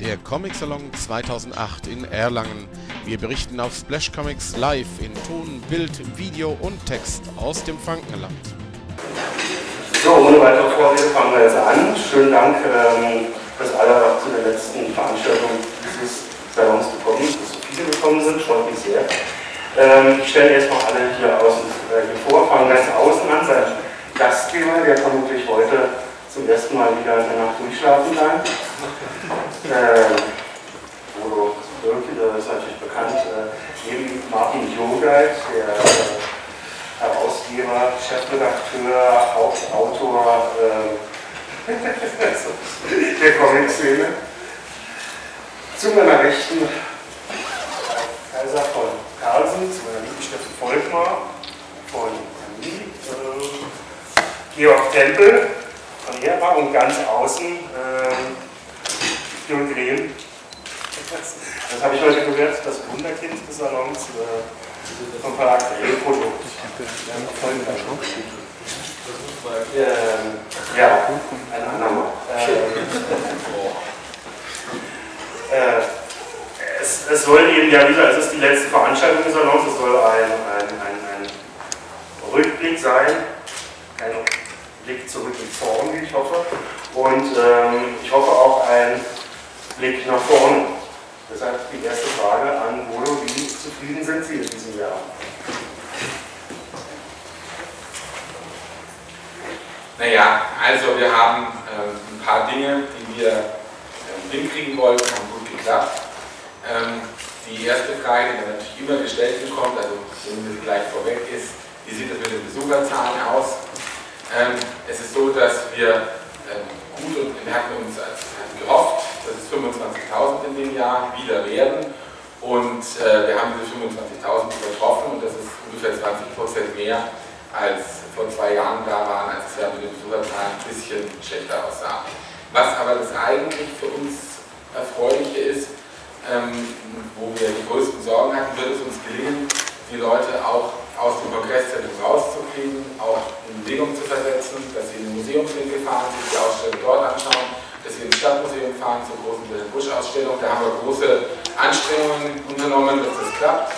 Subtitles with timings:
[0.00, 2.68] der Comic Salon 2008 in Erlangen.
[3.04, 8.32] Wir berichten auf Splash Comics live in Ton, Bild, Video und Text aus dem Frankenland.
[10.04, 11.96] So, ohne weitere Vorrede fangen wir jetzt an.
[11.98, 13.26] Schönen Dank, ähm,
[13.58, 15.50] dass alle zu der letzten Veranstaltung
[15.82, 19.02] dieses Salons gekommen sind, dass so viele gekommen sind, freut mich sehr.
[19.76, 23.64] Ähm, ich stelle erstmal alle hier außen äh, hier vor, fangen ganz außen an, sein
[24.14, 25.90] Gastgeber, der vermutlich heute
[26.32, 28.40] zum ersten Mal wieder in der Nacht durchschlafen kann.
[29.64, 30.14] Ähm,
[31.18, 36.20] Bodo Birke, der ist natürlich bekannt, äh, neben Martin Jogalt, der äh,
[37.00, 41.72] Herausgeber, Chefredakteur, Hauptautor äh,
[43.20, 44.06] der Comic-Szene.
[45.76, 46.68] Zu meiner Rechten
[48.32, 48.90] Kaiser von
[49.20, 51.22] Carlsen, zu meiner Linken Steffen Volkmar
[51.90, 52.10] von
[52.46, 55.48] Andi, äh, Georg Tempel
[56.06, 57.58] von Hera und ganz außen
[59.48, 60.12] äh, Jürgen Green.
[61.10, 61.36] Das,
[61.70, 64.42] das habe ich heute gehört, das Wunderkind des Salons äh,
[65.22, 66.32] vom Verlag Refoto.
[69.74, 70.38] Ähm,
[70.76, 71.20] ja, ein.
[71.54, 72.02] Ähm,
[75.52, 75.82] äh,
[76.80, 79.96] es, es, soll eben ja wieder, es ist die letzte Veranstaltung des Salons, es soll
[79.96, 81.26] ein, ein, ein, ein
[82.32, 83.24] Rückblick sein,
[84.02, 84.12] ein
[84.84, 86.44] Blick zurück in vorn, wie ich hoffe,
[86.94, 89.00] und ähm, ich hoffe auch ein
[89.78, 90.66] Blick nach vorne.
[91.32, 94.98] Deshalb die erste Frage an Bodo, wie zufrieden sind Sie in diesem Jahr?
[99.98, 105.50] Naja, also wir haben ähm, ein paar Dinge, die wir ähm, hinkriegen wollten, haben gut
[105.56, 106.02] geklappt.
[106.66, 107.02] Ähm,
[107.48, 109.94] die erste Frage, die natürlich immer gestellt bekommt, also
[110.26, 111.50] wenn das gleich vorweg ist,
[111.86, 113.54] wie sieht es mit den Besucherzahlen aus?
[114.36, 114.54] Ähm,
[114.88, 116.08] es ist so, dass wir
[116.50, 118.20] ähm, gut und wir hatten uns als,
[118.60, 121.92] gehofft, dass es 25.000 in dem Jahr wieder werden
[122.40, 127.12] und äh, wir haben diese 25.000 übertroffen und das ist ungefähr 20% mehr
[127.52, 131.64] als vor zwei Jahren da waren, als es ja mit den Besucherzahlen ein bisschen schlechter
[131.64, 132.04] aussah.
[132.52, 134.40] Was aber das eigentlich für uns
[134.74, 135.68] Erfreuliche ist,
[136.28, 136.52] ähm,
[137.16, 139.48] wo wir die größten Sorgen hatten, wird es uns gelingen,
[139.90, 145.08] die Leute auch aus dem Kongresszentrum rauszukriegen, auch in Bewegung zu versetzen, dass sie in
[145.08, 147.48] den Museumswinkel fahren, sich die Ausstellung dort anschauen,
[147.84, 150.38] dass sie ins Stadtmuseum fahren zur großen Wilhelm Busch-Ausstellung.
[150.40, 153.72] Da haben wir große Anstrengungen unternommen, dass das klappt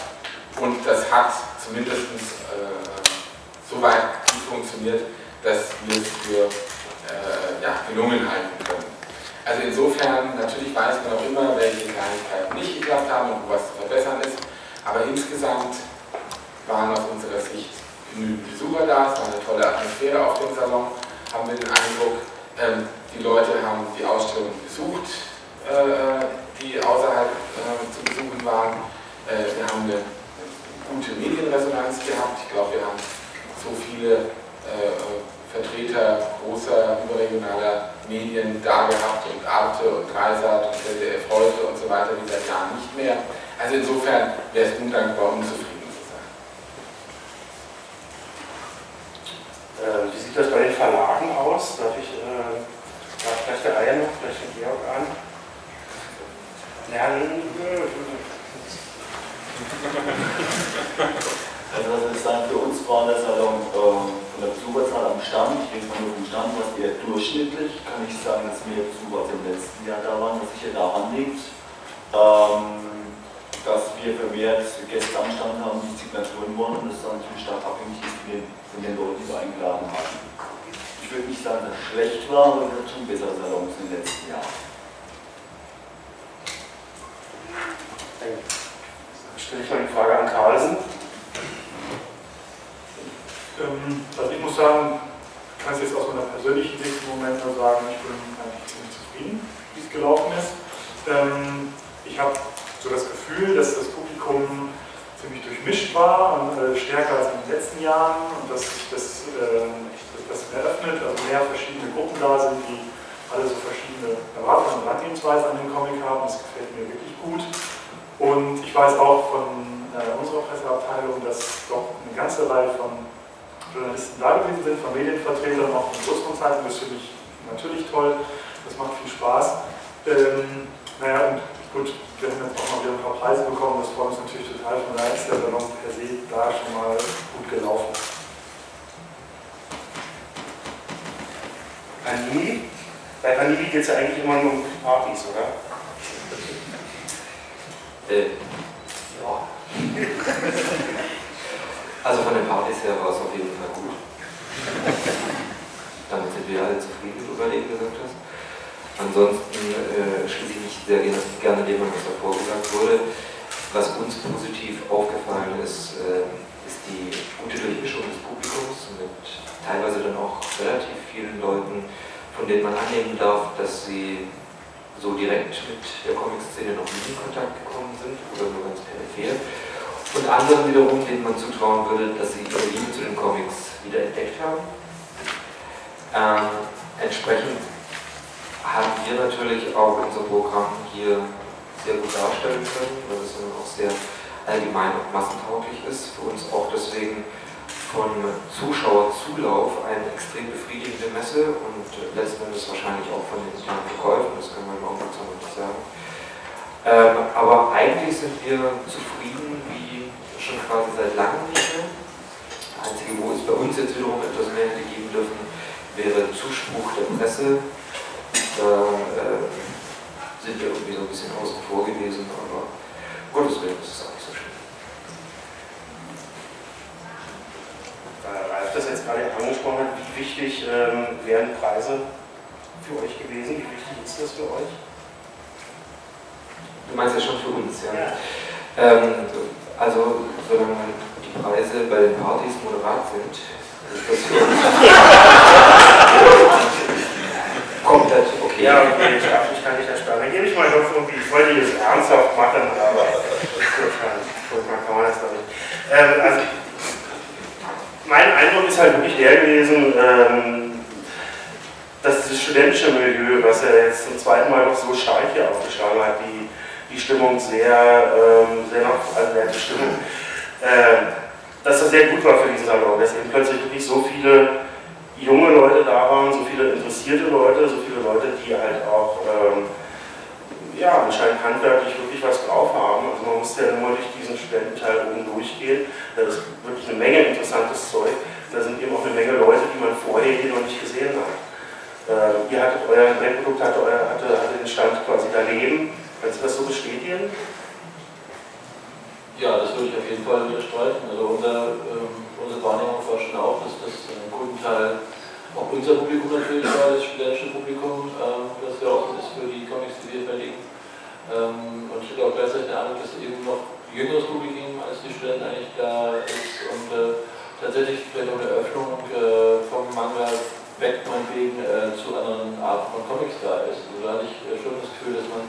[0.61, 3.01] und das hat zumindest äh,
[3.71, 5.03] so weit funktioniert,
[5.43, 6.45] dass wir es für
[7.09, 8.85] äh, ja, gelungen halten können.
[9.45, 13.67] Also insofern, natürlich weiß man auch immer, welche Kleinigkeiten nicht geklappt haben und wo was
[13.73, 14.39] zu verbessern ist,
[14.85, 15.77] aber insgesamt
[16.67, 17.71] waren aus unserer Sicht
[18.13, 20.87] genügend Besucher da, es war eine tolle Atmosphäre auf dem Salon,
[21.33, 22.21] haben wir den Eindruck,
[22.61, 25.09] ähm, die Leute haben die Ausstellung besucht,
[25.67, 26.27] äh,
[26.61, 28.75] die außerhalb äh, zu besuchen waren.
[29.27, 30.05] Äh, wir haben eine
[30.91, 32.39] gute Medienresonanz gehabt.
[32.45, 32.99] Ich glaube, wir haben
[33.63, 34.31] so viele
[34.67, 34.95] äh,
[35.53, 41.89] Vertreter großer überregionaler Medien da gehabt und Arte und Dreisat und ZDF heute und so
[41.89, 43.17] weiter wie seit Jahren nicht mehr.
[43.59, 46.27] Also insofern wäre es undankbar, unzufrieden zu sein.
[49.83, 51.77] Äh, wie sieht das bei den Verlagen aus?
[51.79, 52.63] Darf ich äh,
[53.25, 55.07] darf vielleicht der Reihe noch, vielleicht den Georg an?
[56.91, 57.43] Lernen.
[61.71, 65.21] Also was soll ich sagen, für uns war der Salon ähm, von der Besucherzahl am
[65.23, 68.83] Stand, ich denke mal nur vom Stand, was eher durchschnittlich, kann ich sagen, dass mehr
[68.89, 71.39] Besucher als im letzten Jahr da waren, was sicher daran liegt,
[72.11, 73.15] ähm,
[73.63, 77.63] dass wir vermehrt Gäste am Stand haben, die Signaturen wollen und das dann natürlich stark
[77.63, 80.13] abhängig ist von den, von den Leuten, die wir eingeladen haben.
[81.05, 83.87] Ich würde nicht sagen, dass es schlecht war, aber wir hatten schon bessere Salons in
[83.87, 84.55] den letzten Jahren.
[89.51, 90.77] Stelle ich mal die Frage an Carlsen.
[93.61, 94.07] Ähm,
[94.71, 98.67] ich kann es jetzt aus meiner persönlichen Sicht im Moment nur sagen, ich bin eigentlich
[98.71, 99.37] ziemlich zufrieden,
[99.75, 100.57] wie es gelaufen ist.
[101.05, 101.73] Ähm,
[102.05, 102.33] ich habe
[102.81, 104.73] so das Gefühl, dass das Publikum
[105.21, 109.29] ziemlich durchmischt war und äh, stärker als in den letzten Jahren und dass sich das,
[109.37, 109.69] äh,
[110.29, 112.81] das eröffnet, also mehr verschiedene Gruppen da sind, die
[113.29, 116.25] alle so verschiedene Erwartungen und Herangehensweisen an den Comic haben.
[116.25, 117.43] Das gefällt mir wirklich gut.
[118.19, 119.47] Und ich weiß auch von
[119.93, 123.07] äh, unserer Presseabteilung, dass doch eine ganze Reihe von
[123.75, 126.65] Journalisten da gewesen sind, von Medienvertretern, auch von Großkonzerten.
[126.65, 127.11] Das finde ich
[127.51, 128.17] natürlich toll.
[128.65, 129.47] Das macht viel Spaß.
[130.07, 130.67] Ähm,
[131.01, 131.41] naja, und
[131.73, 133.83] gut, wir haben jetzt auch mal wieder ein paar Preise bekommen.
[133.83, 134.75] Das freut uns natürlich total.
[134.81, 137.95] Von daher ist der Salon per se da schon mal gut gelaufen.
[142.05, 142.65] Vanilli?
[143.23, 145.47] Bei Vanilli geht es ja eigentlich immer nur um Partys, oder?
[148.09, 148.31] Äh,
[149.23, 149.47] ja.
[152.03, 153.93] also von den Partys her war es auf jeden Fall gut.
[156.11, 158.17] Damit sind wir alle zufrieden, wie du gerade eben gesagt hast.
[159.01, 163.01] Ansonsten äh, schließe ich mich sehr gerne, dem, was davor gesagt wurde.
[163.73, 166.27] Was uns positiv aufgefallen ist, äh,
[166.67, 169.15] ist die gute Durchmischung des Publikums mit
[169.65, 171.85] teilweise dann auch relativ vielen Leuten,
[172.37, 174.27] von denen man annehmen darf, dass sie
[175.01, 179.33] so direkt mit der Comic-Szene noch nie in Kontakt gekommen sind oder nur ganz peripher.
[180.13, 184.03] Und anderen wiederum, denen man zutrauen würde, dass sie ihre Liebe zu den Comics wieder
[184.05, 184.59] entdeckt haben.
[186.13, 186.51] Ähm,
[187.01, 187.63] entsprechend
[188.65, 191.19] haben wir natürlich auch unser Programm hier
[191.85, 193.91] sehr gut darstellen können, weil es dann auch sehr
[194.47, 196.11] allgemein und massentauglich ist.
[196.19, 197.25] Für uns auch deswegen
[197.95, 198.11] von
[198.51, 204.55] Zuschauerzulauf eine extrem befriedigende Messe und letzten Endes wahrscheinlich auch von den sozialen Verkäufen, das
[204.55, 205.79] können wir im Augenblick so nicht sagen.
[206.87, 210.00] Ähm, aber eigentlich sind wir zufrieden, wie
[210.51, 211.87] schon quasi seit langem nicht mehr.
[211.87, 215.39] Das Einzige, wo es bei uns jetzt wiederum etwas mehr hätte geben dürfen,
[215.95, 217.63] wäre Zuspruch der Presse.
[218.59, 219.47] Da äh,
[220.43, 222.67] sind wir irgendwie so ein bisschen außen vor gewesen, aber
[223.33, 224.59] Gottes Willen ist es auch nicht so schlimm.
[228.25, 232.01] Weil Ralf das jetzt gerade angesprochen hat, wie wichtig ähm, wären Preise
[232.83, 233.63] für euch gewesen?
[233.63, 234.73] Wie wichtig ist das für euch?
[236.91, 237.95] Du meinst ja schon für uns, ja.
[237.95, 238.13] ja.
[238.77, 239.27] Ähm,
[239.81, 240.93] also, solange
[241.25, 244.61] die Preise bei den Partys moderat sind, ist das für uns
[247.85, 248.63] komplett okay.
[248.63, 250.21] Ja, okay, ich, darf, ich kann nicht ersperren.
[250.21, 253.25] Dann gebe ich mal noch irgendwie, ich wollte das ernsthaft machen, aber
[254.69, 255.49] man kann man das doch nicht.
[255.91, 256.41] Ähm, also,
[258.05, 260.85] mein Eindruck ist halt wirklich der gewesen, ähm,
[262.03, 266.05] dass dieses studentische Milieu, was er jetzt zum zweiten Mal noch so stark hier aufgeschlagen
[266.05, 266.51] hat, die,
[266.93, 269.95] die Stimmung sehr, ähm, sehr noch, also Stimmung,
[270.61, 271.13] äh,
[271.63, 274.61] dass das sehr gut war für diesen Salon, dass eben plötzlich wirklich so viele
[275.19, 279.65] junge Leute da waren, so viele interessierte Leute, so viele Leute, die halt auch ähm,
[280.81, 283.13] ja, anscheinend handwerklich wirklich was drauf haben.
[283.13, 285.85] Also man musste ja nur durch diesen Studententeil oben durchgehen.
[286.17, 288.17] Da ist wirklich eine Menge interessantes Zeug.
[288.51, 291.37] Da sind eben auch eine Menge Leute, die man vorher hier noch nicht gesehen hat.
[292.09, 295.93] Äh, ihr hattet euer Brennprodukt hatte, hatte, hatte den Stand quasi daneben.
[296.21, 297.33] Kannst du das so bestätigen?
[299.41, 301.09] Ja, das würde ich auf jeden Fall unterstreichen.
[301.09, 305.01] Also unser, ähm, unsere Wahrnehmung war schon auch, dass das einen guten Teil
[305.57, 309.65] auch unser Publikum natürlich war, das studentische Publikum, ähm, das ja auch ist für die
[309.65, 310.61] Comics, die wir verlegen.
[311.33, 315.11] Ähm, und ich hatte auch gleichzeitig den Eindruck, dass eben noch jüngeres Publikum als die
[315.17, 317.25] Studenten eigentlich da ist und äh,
[317.65, 320.29] tatsächlich vielleicht auch eine Öffnung äh, vom Manga
[320.85, 323.89] weg meinetwegen äh, zu anderen Arten von Comics da ist.
[323.89, 325.49] Also da hatte ich äh, schon das Gefühl, dass man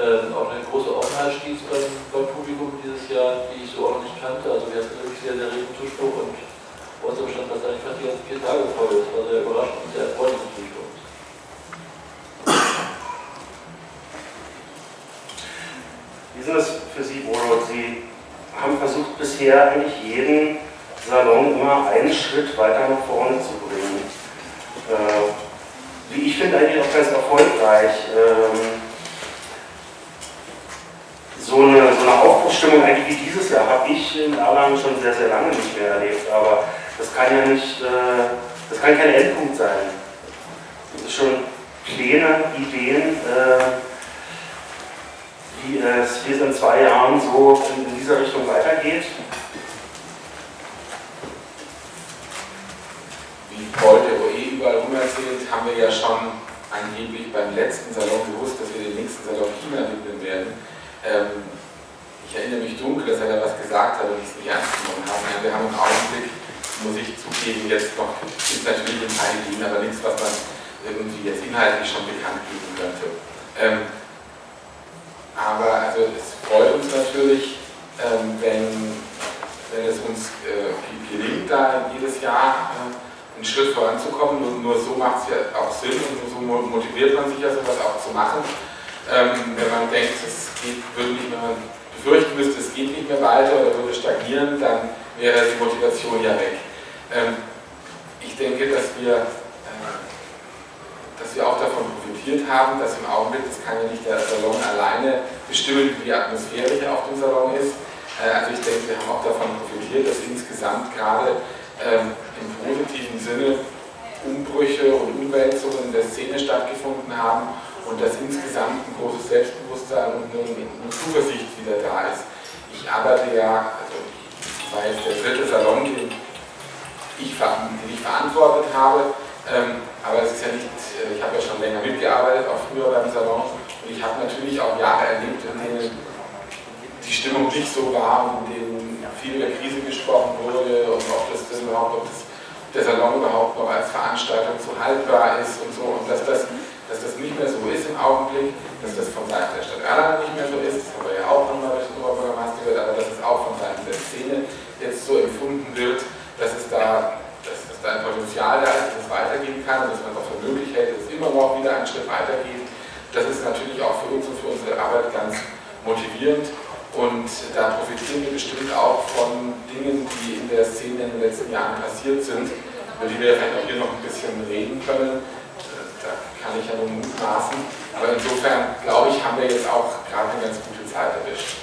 [0.00, 4.00] ähm, auch eine große Offenheit stieß beim, beim, Publikum dieses Jahr, die ich so auch
[4.00, 4.48] nicht kannte.
[4.48, 8.00] Also wir hatten wirklich sehr, sehr regen Zuspruch und bei uns Stand war eigentlich fast
[8.00, 8.88] die ganzen vier Tage voll.
[8.88, 10.96] Das war sehr überraschend und sehr erfreulich natürlich für uns.
[16.32, 16.66] Wie ist das
[16.96, 17.60] für Sie, Bodo?
[17.68, 18.08] Sie
[18.56, 20.56] haben versucht, bisher eigentlich jeden
[21.04, 24.08] Salon immer einen Schritt weiter nach vorne zu bringen.
[24.88, 25.36] Äh,
[26.14, 27.92] wie ich finde, eigentlich auch ganz erfolgreich.
[28.08, 28.71] Ähm,
[31.52, 35.12] so eine, so eine Aufbruchsstimmung eigentlich wie dieses Jahr habe ich in Erlangen schon sehr,
[35.12, 36.30] sehr lange nicht mehr erlebt.
[36.32, 36.64] Aber
[36.96, 38.32] das kann ja nicht, äh,
[38.70, 39.92] das kann kein Endpunkt sein.
[40.94, 41.44] Das ist schon
[41.84, 43.64] Pläne, Ideen, äh,
[45.64, 49.04] wie, es, wie in zwei Jahren so in, in dieser Richtung weitergeht.
[53.50, 56.32] Wie heute, wo eh überall rum erzählt, haben wir ja schon
[56.70, 60.71] angeblich beim letzten Salon gewusst, dass wir den nächsten Salon China widmen werden.
[61.04, 61.42] Ähm,
[62.28, 64.70] ich erinnere mich dunkel, dass er da was gesagt hat und ich es nicht ernst
[64.80, 65.24] genommen habe.
[65.28, 66.30] Ja, wir haben im Augenblick,
[66.86, 70.32] muss ich zugeben, jetzt noch, gibt natürlich ein paar Ideen, aber nichts, was man
[70.86, 73.06] irgendwie jetzt inhaltlich schon bekannt geben könnte.
[73.58, 73.78] Ähm,
[75.36, 77.58] aber also es freut uns natürlich,
[77.98, 78.96] ähm, wenn,
[79.74, 80.72] wenn es uns äh,
[81.10, 84.40] gelingt, da jedes Jahr äh, einen Schritt voranzukommen.
[84.40, 87.50] Nur, nur so macht es ja auch Sinn und nur so motiviert man sich ja
[87.50, 88.42] sowas auch zu machen.
[89.10, 91.58] Ähm, wenn man denkt, es geht, würde nicht mehr,
[91.96, 96.34] befürchten müsste, es geht nicht mehr weiter oder würde stagnieren, dann wäre die Motivation ja
[96.34, 96.58] weg.
[97.14, 97.36] Ähm,
[98.20, 99.92] ich denke, dass wir, äh,
[101.18, 104.56] dass wir auch davon profitiert haben, dass im Augenblick, das kann ja nicht der Salon
[104.62, 107.74] alleine bestimmen, wie die Atmosphäre hier auf dem Salon ist.
[108.22, 111.42] Äh, also ich denke, wir haben auch davon profitiert, dass insgesamt gerade
[111.82, 113.58] ähm, im positiven Sinne
[114.24, 117.48] Umbrüche und Umwälzungen in der Szene stattgefunden haben
[117.86, 122.24] und dass insgesamt ein großes Selbstbewusstsein und eine Zuversicht wieder da ist.
[122.72, 126.08] Ich arbeite ja, also ich war jetzt der dritte Salon, den
[127.18, 129.12] ich, den ich verantwortet habe,
[129.50, 132.90] ähm, aber es ist ja nicht, äh, ich habe ja schon länger mitgearbeitet, auch früher
[132.90, 135.98] beim Salon, und ich habe natürlich auch Jahre erlebt, in denen
[137.02, 141.48] die Stimmung nicht so war in denen viel über Krise gesprochen wurde und ob das,
[141.50, 142.26] das überhaupt, ob das,
[142.74, 146.46] der Salon überhaupt noch als Veranstaltung so haltbar ist und so, und dass das,
[146.92, 148.52] dass das nicht mehr so ist im Augenblick,
[148.84, 151.26] dass das von Seiten der Stadt Erlangen nicht mehr so ist, das haben wir ja
[151.32, 154.34] auch nochmal durch den Oberbürgermeister gehört, aber dass es auch von Seiten der Szene
[154.76, 156.04] jetzt so empfunden wird,
[156.36, 157.16] dass es da
[157.82, 160.40] da ein Potenzial da ist, dass es weitergehen kann und dass man es auch für
[160.46, 162.62] möglich hält, dass es immer noch wieder einen Schritt weitergeht.
[163.12, 165.36] Das ist natürlich auch für uns und für unsere Arbeit ganz
[165.84, 166.46] motivierend
[166.94, 171.50] und da profitieren wir bestimmt auch von Dingen, die in der Szene in den letzten
[171.50, 175.20] Jahren passiert sind, über die wir vielleicht auch hier noch ein bisschen reden können.
[176.02, 177.58] Da kann ich ja nur mutmaßen.
[177.94, 181.62] Aber insofern, glaube ich, haben wir jetzt auch gerade eine ganz gute Zeit erwischt.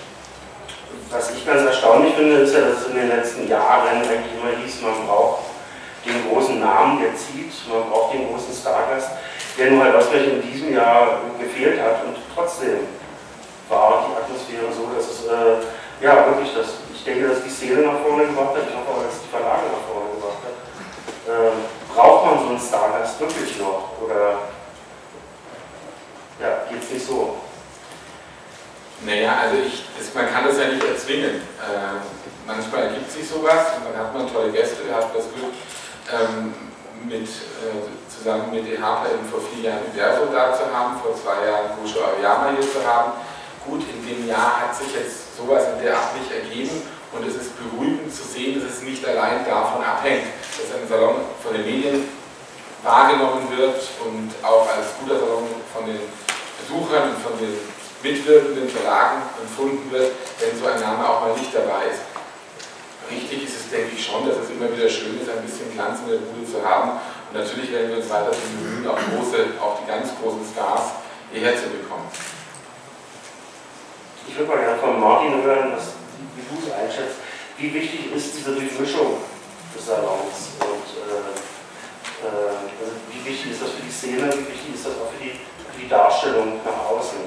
[1.12, 4.56] Was ich ganz erstaunlich finde, ist ja, dass es in den letzten Jahren eigentlich immer
[4.64, 5.50] hieß, man braucht
[6.06, 9.10] den großen Namen, der zieht, man braucht den großen Stargast,
[9.58, 12.88] der nur halt ausgerechnet in diesem Jahr gefehlt hat und trotzdem
[13.68, 15.66] war die Atmosphäre so, dass es, äh,
[16.02, 19.04] ja wirklich, dass, ich denke, dass die Szene nach vorne gebracht hat, ich hoffe auch,
[19.04, 20.58] dass die Verlage nach vorne gebracht hat.
[21.28, 21.69] Ähm,
[22.00, 24.40] braucht man so einen Stargast wirklich noch oder
[26.40, 27.36] ja, geht es nicht so?
[29.06, 31.36] Naja, also ich, das, man kann das ja nicht erzwingen.
[31.60, 32.00] Äh,
[32.48, 35.52] manchmal ergibt sich sowas und dann hat man tolle Gäste, hat das Glück,
[36.08, 36.54] ähm,
[37.04, 41.48] mit, äh, zusammen mit EHPA eben vor vier Jahren Universo da zu haben, vor zwei
[41.48, 43.12] Jahren Gosho Aoyama hier zu haben.
[43.66, 47.36] Gut, in dem Jahr hat sich jetzt sowas in der Art nicht ergeben und es
[47.36, 50.26] ist beruhigend zu sehen, dass es nicht allein davon abhängt,
[50.58, 52.04] dass ein Salon von den Medien
[52.84, 56.00] wahrgenommen wird und auch als guter Salon von den
[56.62, 57.58] Besuchern und von den
[58.02, 62.10] mitwirkenden Verlagen empfunden wird, wenn so ein Name auch mal nicht dabei ist
[63.10, 66.00] richtig ist es, denke ich, schon, dass es immer wieder schön ist, ein bisschen Glanz
[66.06, 67.02] in der Bude zu haben.
[67.30, 71.02] Und natürlich werden wir uns weiter bemühen, auch, große, auch die ganz großen Stars
[71.32, 72.08] hierher zu bekommen.
[74.28, 75.99] Ich würde mal gerne von Martin hören, was,
[76.36, 77.18] wie du es einschätzt.
[77.58, 79.18] Wie wichtig ist diese Durchmischung
[79.76, 80.56] des Salons?
[80.60, 81.36] Und äh,
[82.24, 82.56] äh,
[83.12, 84.32] wie wichtig ist das für die Szene?
[84.32, 87.20] Wie wichtig ist das auch für die, für die Darstellung nach außen?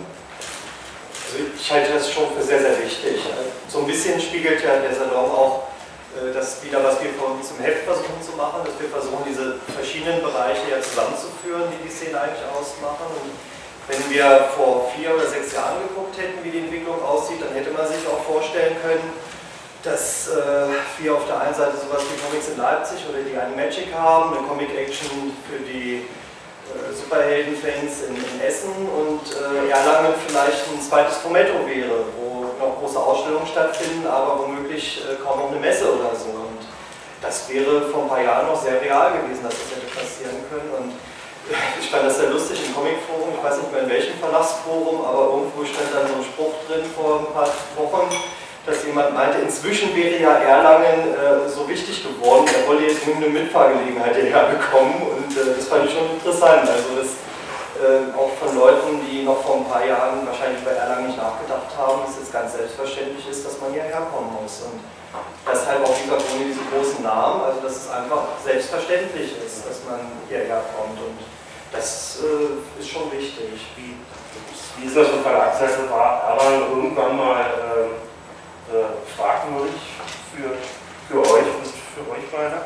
[1.33, 3.21] Also ich halte das schon für sehr, sehr wichtig.
[3.69, 5.73] So ein bisschen spiegelt ja der Salon auch
[6.13, 9.57] äh, das wieder, was wir von zum Heft versuchen zu machen, dass wir versuchen, diese
[9.73, 13.09] verschiedenen Bereiche ja zusammenzuführen, die die Szene eigentlich ausmachen.
[13.17, 13.33] Und
[13.89, 17.71] wenn wir vor vier oder sechs Jahren geguckt hätten, wie die Entwicklung aussieht, dann hätte
[17.71, 19.13] man sich auch vorstellen können,
[19.83, 23.93] dass äh, wir auf der einen Seite sowas wie Comics in Leipzig oder die Animagic
[23.93, 26.07] haben, eine Comic-Action für die
[26.71, 32.79] äh, Superhelden-Fans in, in, Essen und äh, Erlangen vielleicht ein zweites Prometto wäre, wo noch
[32.79, 36.31] große Ausstellungen stattfinden, aber womöglich äh, kaum noch eine Messe oder so.
[36.31, 36.63] Und
[37.21, 40.71] das wäre vor ein paar Jahren noch sehr real gewesen, dass das hätte passieren können.
[40.79, 40.93] Und
[41.81, 45.35] ich fand das sehr lustig im Comicforum, ich weiß nicht mehr in welchem Verlagsforum, aber
[45.35, 48.07] irgendwo stand dann so ein Spruch drin vor ein paar Wochen,
[48.65, 53.27] dass jemand meinte, inzwischen wäre ja Erlangen äh, so wichtig geworden, er wolle jetzt eine
[53.27, 56.63] Mitfahrgelegenheit hierher bekommen und äh, das fand ich schon interessant.
[56.63, 57.19] Also das
[57.83, 61.75] äh, auch von Leuten, die noch vor ein paar Jahren wahrscheinlich bei Erlangen nicht nachgedacht
[61.77, 64.63] haben, dass es ganz selbstverständlich ist, dass man hierher kommen muss.
[64.63, 64.79] Und
[65.47, 70.01] deshalb auch dieser ohne diese großen Namen, also dass es einfach selbstverständlich ist, dass man
[70.29, 70.99] hierher kommt.
[70.99, 71.19] Und
[71.73, 73.67] das äh, ist schon wichtig.
[73.77, 73.97] Wie,
[74.79, 75.91] wie ist das von Verlagsseite?
[75.91, 78.85] War Erlangen irgendwann mal äh, äh,
[79.17, 79.81] fragwürdig
[80.35, 80.57] für,
[81.09, 82.63] für euch und für euch beide?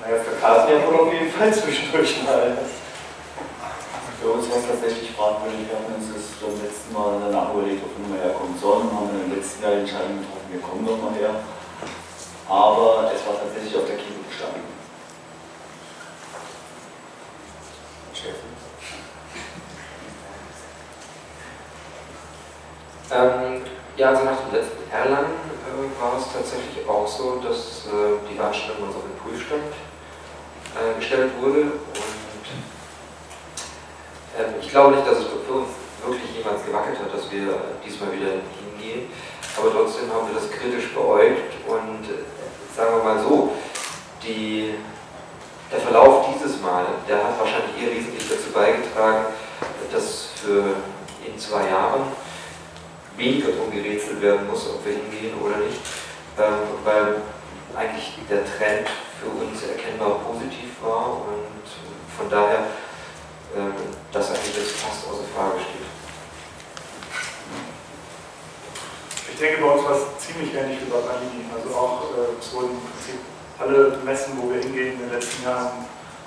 [0.00, 2.58] Naja, für Carsten wohl auf jeden Fall zwischendurch mal.
[4.24, 5.68] Für uns war es tatsächlich fragwürdig.
[5.68, 8.88] Wir haben uns das beim letzten Mal danach überlegt, ob wir mal herkommen sollen.
[8.88, 11.44] Wir haben im letzten Jahr die Entscheidung getroffen, wir kommen doch mal her.
[12.48, 14.64] Aber es war tatsächlich auf der Kippe gestanden.
[23.12, 23.60] Ähm,
[24.00, 25.36] ja, also nach dem letzten Erlangen
[25.68, 30.96] äh, war es tatsächlich auch so, dass äh, die Veranstaltung uns auf den Prüfstand äh,
[30.96, 32.23] gestellt wurde und
[34.60, 35.68] ich glaube nicht, dass es für uns
[36.06, 39.10] wirklich jemals gewackelt hat, dass wir diesmal wieder hingehen.
[39.56, 43.52] Aber trotzdem haben wir das kritisch beäugt und äh, sagen wir mal so,
[44.22, 44.74] die,
[45.70, 49.26] der Verlauf dieses Mal, der hat wahrscheinlich eher wesentlich dazu beigetragen,
[49.92, 50.74] dass für
[51.24, 52.02] in zwei Jahren
[53.16, 55.78] weniger darum gerätselt werden muss, ob wir hingehen oder nicht,
[56.38, 57.22] ähm, weil
[57.76, 58.88] eigentlich der Trend
[59.20, 61.64] für uns erkennbar positiv war und
[62.18, 62.93] von daher ähm,
[64.12, 65.86] das eigentlich jetzt fast außer Frage steht.
[69.32, 71.46] Ich denke, bei uns war es ziemlich ähnlich wie bei Panini.
[71.50, 73.18] Also auch äh, es wurden im Prinzip
[73.58, 75.86] alle Messen, wo wir hingehen, in den letzten Jahren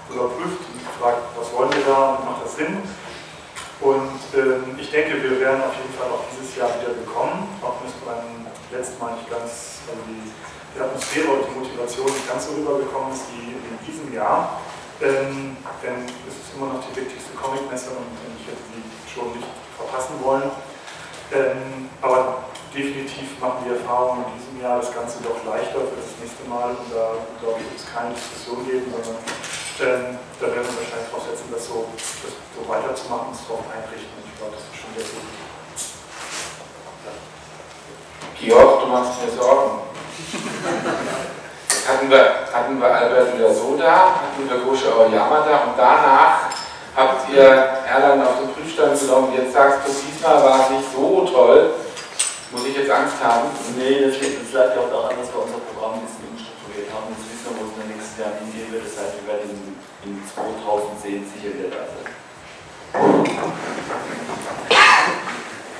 [0.09, 2.83] überprüft und gefragt, was wollen wir da und macht das Sinn?
[3.79, 7.75] Und ähm, ich denke, wir werden auf jeden Fall auch dieses Jahr wieder bekommen, auch
[7.83, 10.31] wenn es beim letzten Mal nicht ganz, also die,
[10.73, 14.59] die Atmosphäre und die Motivation nicht ganz so rübergekommen ist wie in diesem Jahr.
[15.01, 18.09] Ähm, denn es ist immer noch die wichtigste Comicmesse und
[18.41, 19.45] ich hätte sie schon nicht
[19.77, 20.49] verpassen wollen.
[21.29, 26.17] Ähm, aber definitiv machen die Erfahrungen in diesem Jahr das Ganze doch leichter für das
[26.17, 29.21] nächste Mal und da, glaube ich, wird es keine Diskussion geben, sondern
[29.77, 34.09] ähm, da werden wir wahrscheinlich drauf setzen, das so, das so weiterzumachen es darauf einrichten.
[34.17, 35.29] Und ich glaube, das ist schon sehr gut.
[38.39, 39.85] Georg, du machst mir Sorgen.
[41.97, 46.45] Hatten wir, hatten wir Albert wieder so da, hatten wir Gosche Aoyama da und danach
[46.95, 49.33] habt ihr Erlangen auf den Prüfstand genommen.
[49.33, 51.73] Jetzt sagst du, diesmal war es nicht so toll.
[52.51, 53.49] Muss ich jetzt Angst haben?
[53.75, 57.09] Nee, das liegt, das ja auch daran, dass wir unser Programm ein bisschen umstrukturiert haben.
[57.17, 58.85] Jetzt wissen wir, wo es in den nächsten Jahren hingehen wird.
[58.85, 59.73] Das heißt, wir werden in,
[60.05, 62.13] in 2010 sicher wieder da sein.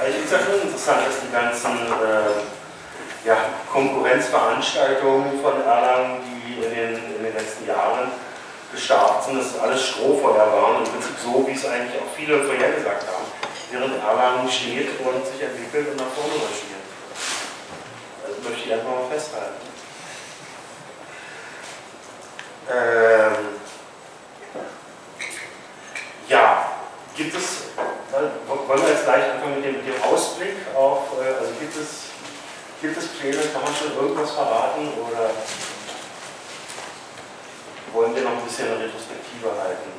[0.01, 2.56] Also ich finde es ja schon interessant, dass die ganzen äh,
[3.27, 3.37] ja,
[3.71, 8.11] Konkurrenzveranstaltungen von Erlangen, die in den, in den letzten Jahren
[8.71, 10.85] gestartet sind, dass alles Strohfeuer waren.
[10.85, 13.27] Im Prinzip so, wie es eigentlich auch viele vorhergesagt haben
[13.71, 16.87] während Erlangen steht und sich entwickelt und nach vorne marschiert.
[18.25, 19.67] Also möchte ich einfach mal festhalten.
[22.69, 23.59] Ähm,
[26.27, 26.71] ja,
[27.15, 27.63] gibt es,
[28.47, 32.11] wollen wir jetzt gleich anfangen mit dem, mit dem Ausblick auf, äh, also gibt es,
[32.81, 35.33] gibt es Pläne, kann man schon irgendwas verraten oder
[37.93, 39.89] wollen wir noch ein bisschen eine Retrospektive halten?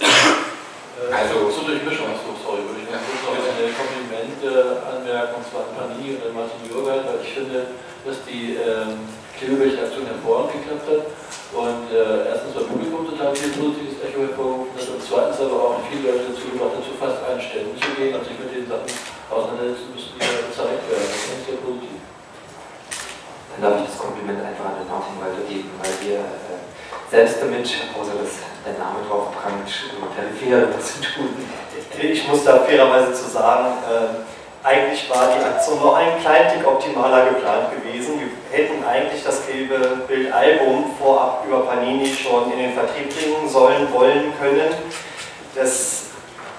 [0.00, 4.48] Äh, also zur Durchmischung, so, sorry, würde ich ganz kurz noch eine Komplimente
[4.80, 9.04] anmerken, und zwar an Pani und an Martin Jürgen, weil ich finde, dass die ähm,
[9.36, 11.04] Klebebildaktion hervorragend geklappt hat
[11.52, 15.84] und äh, erstens beim Publikum total viel positives Echo hervorgerufen hat und zweitens aber auch
[15.92, 18.64] viele Leute dazu gebracht hat, zu fast allen Ständen zu gehen und sich mit den
[18.64, 18.88] Sachen
[19.30, 21.06] auseinandersetzen müssen, die da gezeigt werden.
[21.06, 22.02] Das ich sehr positiv.
[23.50, 26.60] Dann darf ich das Kompliment einfach an den Martin weitergeben, weil wir äh,
[27.10, 29.70] selbst damit, außer dass der Name drauf prangt,
[30.14, 31.30] peripher was zu tun.
[32.00, 36.66] Ich muss da fairerweise zu sagen, äh, eigentlich war die Aktion noch ein klein Tick
[36.66, 38.20] optimaler geplant gewesen.
[38.20, 43.90] Wir hätten eigentlich das gelbe Bildalbum vorab über Panini schon in den Vertrieb bringen sollen,
[43.92, 44.74] wollen können.
[45.54, 46.09] Das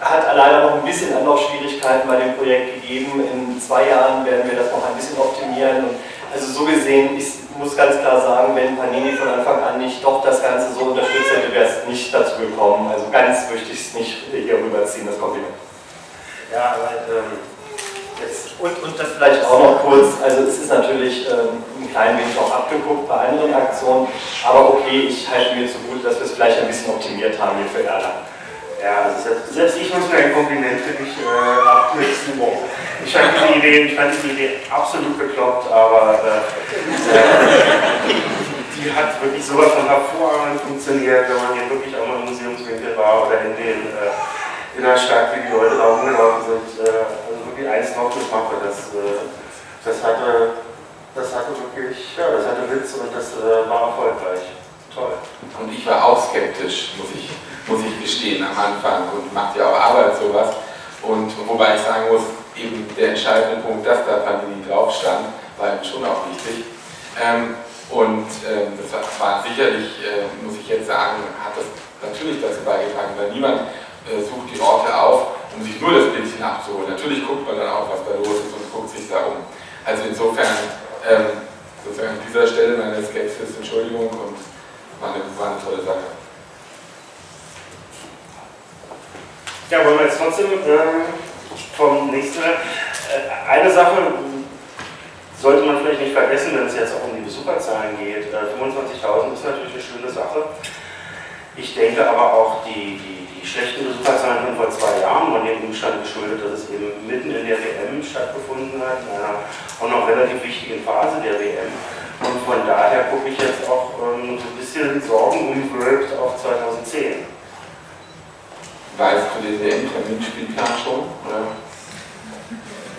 [0.01, 3.23] hat leider noch ein bisschen Anlaufschwierigkeiten bei dem Projekt gegeben.
[3.31, 5.89] In zwei Jahren werden wir das noch ein bisschen optimieren.
[5.89, 5.95] Und
[6.33, 10.23] also so gesehen, ich muss ganz klar sagen, wenn Panini von Anfang an nicht doch
[10.23, 12.89] das Ganze so unterstützt hätte, wäre es nicht dazu gekommen.
[12.91, 15.53] Also ganz möchte ich es nicht hier rüberziehen, das Kompliment.
[16.51, 17.37] Ja, aber ähm,
[18.19, 18.59] jetzt.
[18.59, 22.37] Und, und das vielleicht auch noch kurz, also es ist natürlich ähm, ein klein wenig
[22.37, 24.07] auch abgeguckt bei anderen Aktionen,
[24.45, 27.67] aber okay, ich halte mir zugute, dass wir es vielleicht ein bisschen optimiert haben hier
[27.67, 28.25] für Erlangen.
[28.81, 32.41] Ja, also selbst, selbst ich muss mir ein Kompliment für dich äh, abknüpfen.
[33.05, 36.41] Ich fand diese Idee, ich fand diese Idee absolut bekloppt, aber äh,
[37.13, 38.13] äh,
[38.73, 42.97] die hat wirklich sowas von hervorragend funktioniert, wenn man hier wirklich auch mal im Museumswinkel
[42.97, 44.17] war oder in den äh,
[44.75, 46.81] in der Stadt, wie die Leute da rumgelaufen sind.
[46.81, 49.29] Äh, also wirklich eins drauf Mappe, das, äh,
[49.85, 50.57] das hatte
[51.13, 53.37] das hatte wirklich, ja, das hatte Witz und das
[53.69, 54.41] war erfolgreich.
[54.95, 55.13] Toll.
[55.61, 57.29] Und ich war auch skeptisch, muss ich
[57.71, 60.49] muss ich gestehen, am Anfang und macht ja auch Arbeit sowas.
[61.01, 62.21] Und wobei ich sagen muss,
[62.55, 66.65] eben der entscheidende Punkt, dass da Pandemie drauf stand, war eben schon auch wichtig.
[67.15, 67.55] Ähm,
[67.89, 71.65] und ähm, das war sicherlich, äh, muss ich jetzt sagen, hat das
[72.03, 73.71] natürlich dazu beigetragen, weil niemand
[74.07, 76.91] äh, sucht die Orte auf, um sich nur das Bildchen abzuholen.
[76.91, 79.43] Natürlich guckt man dann auch, was da los ist und guckt sich da um.
[79.83, 80.55] Also insofern,
[81.07, 81.43] ähm,
[81.83, 84.37] sozusagen an dieser Stelle meine Skepsis, Entschuldigung und
[85.01, 86.20] war eine, war eine tolle Sache.
[89.71, 91.07] Ja, wollen wir jetzt trotzdem ähm,
[91.77, 92.43] vom nächsten.
[92.43, 94.03] Äh, eine Sache
[95.41, 98.27] sollte man vielleicht nicht vergessen, wenn es jetzt auch um die Besucherzahlen geht.
[98.33, 100.43] Äh, 25.000 ist natürlich eine schöne Sache.
[101.55, 105.63] Ich denke aber auch, die, die, die schlechten Besucherzahlen von vor zwei Jahren waren dem
[105.63, 109.39] Umstand geschuldet, dass es eben mitten in der WM stattgefunden hat, in einer
[109.79, 111.71] auch noch relativ wichtigen Phase der WM.
[112.19, 117.23] Und von daher gucke ich jetzt auch ähm, so ein bisschen sorgenumwölkt auf 2010.
[119.01, 121.09] Weißt du den WM-Terminspielplan schon?
[121.25, 121.57] Oder?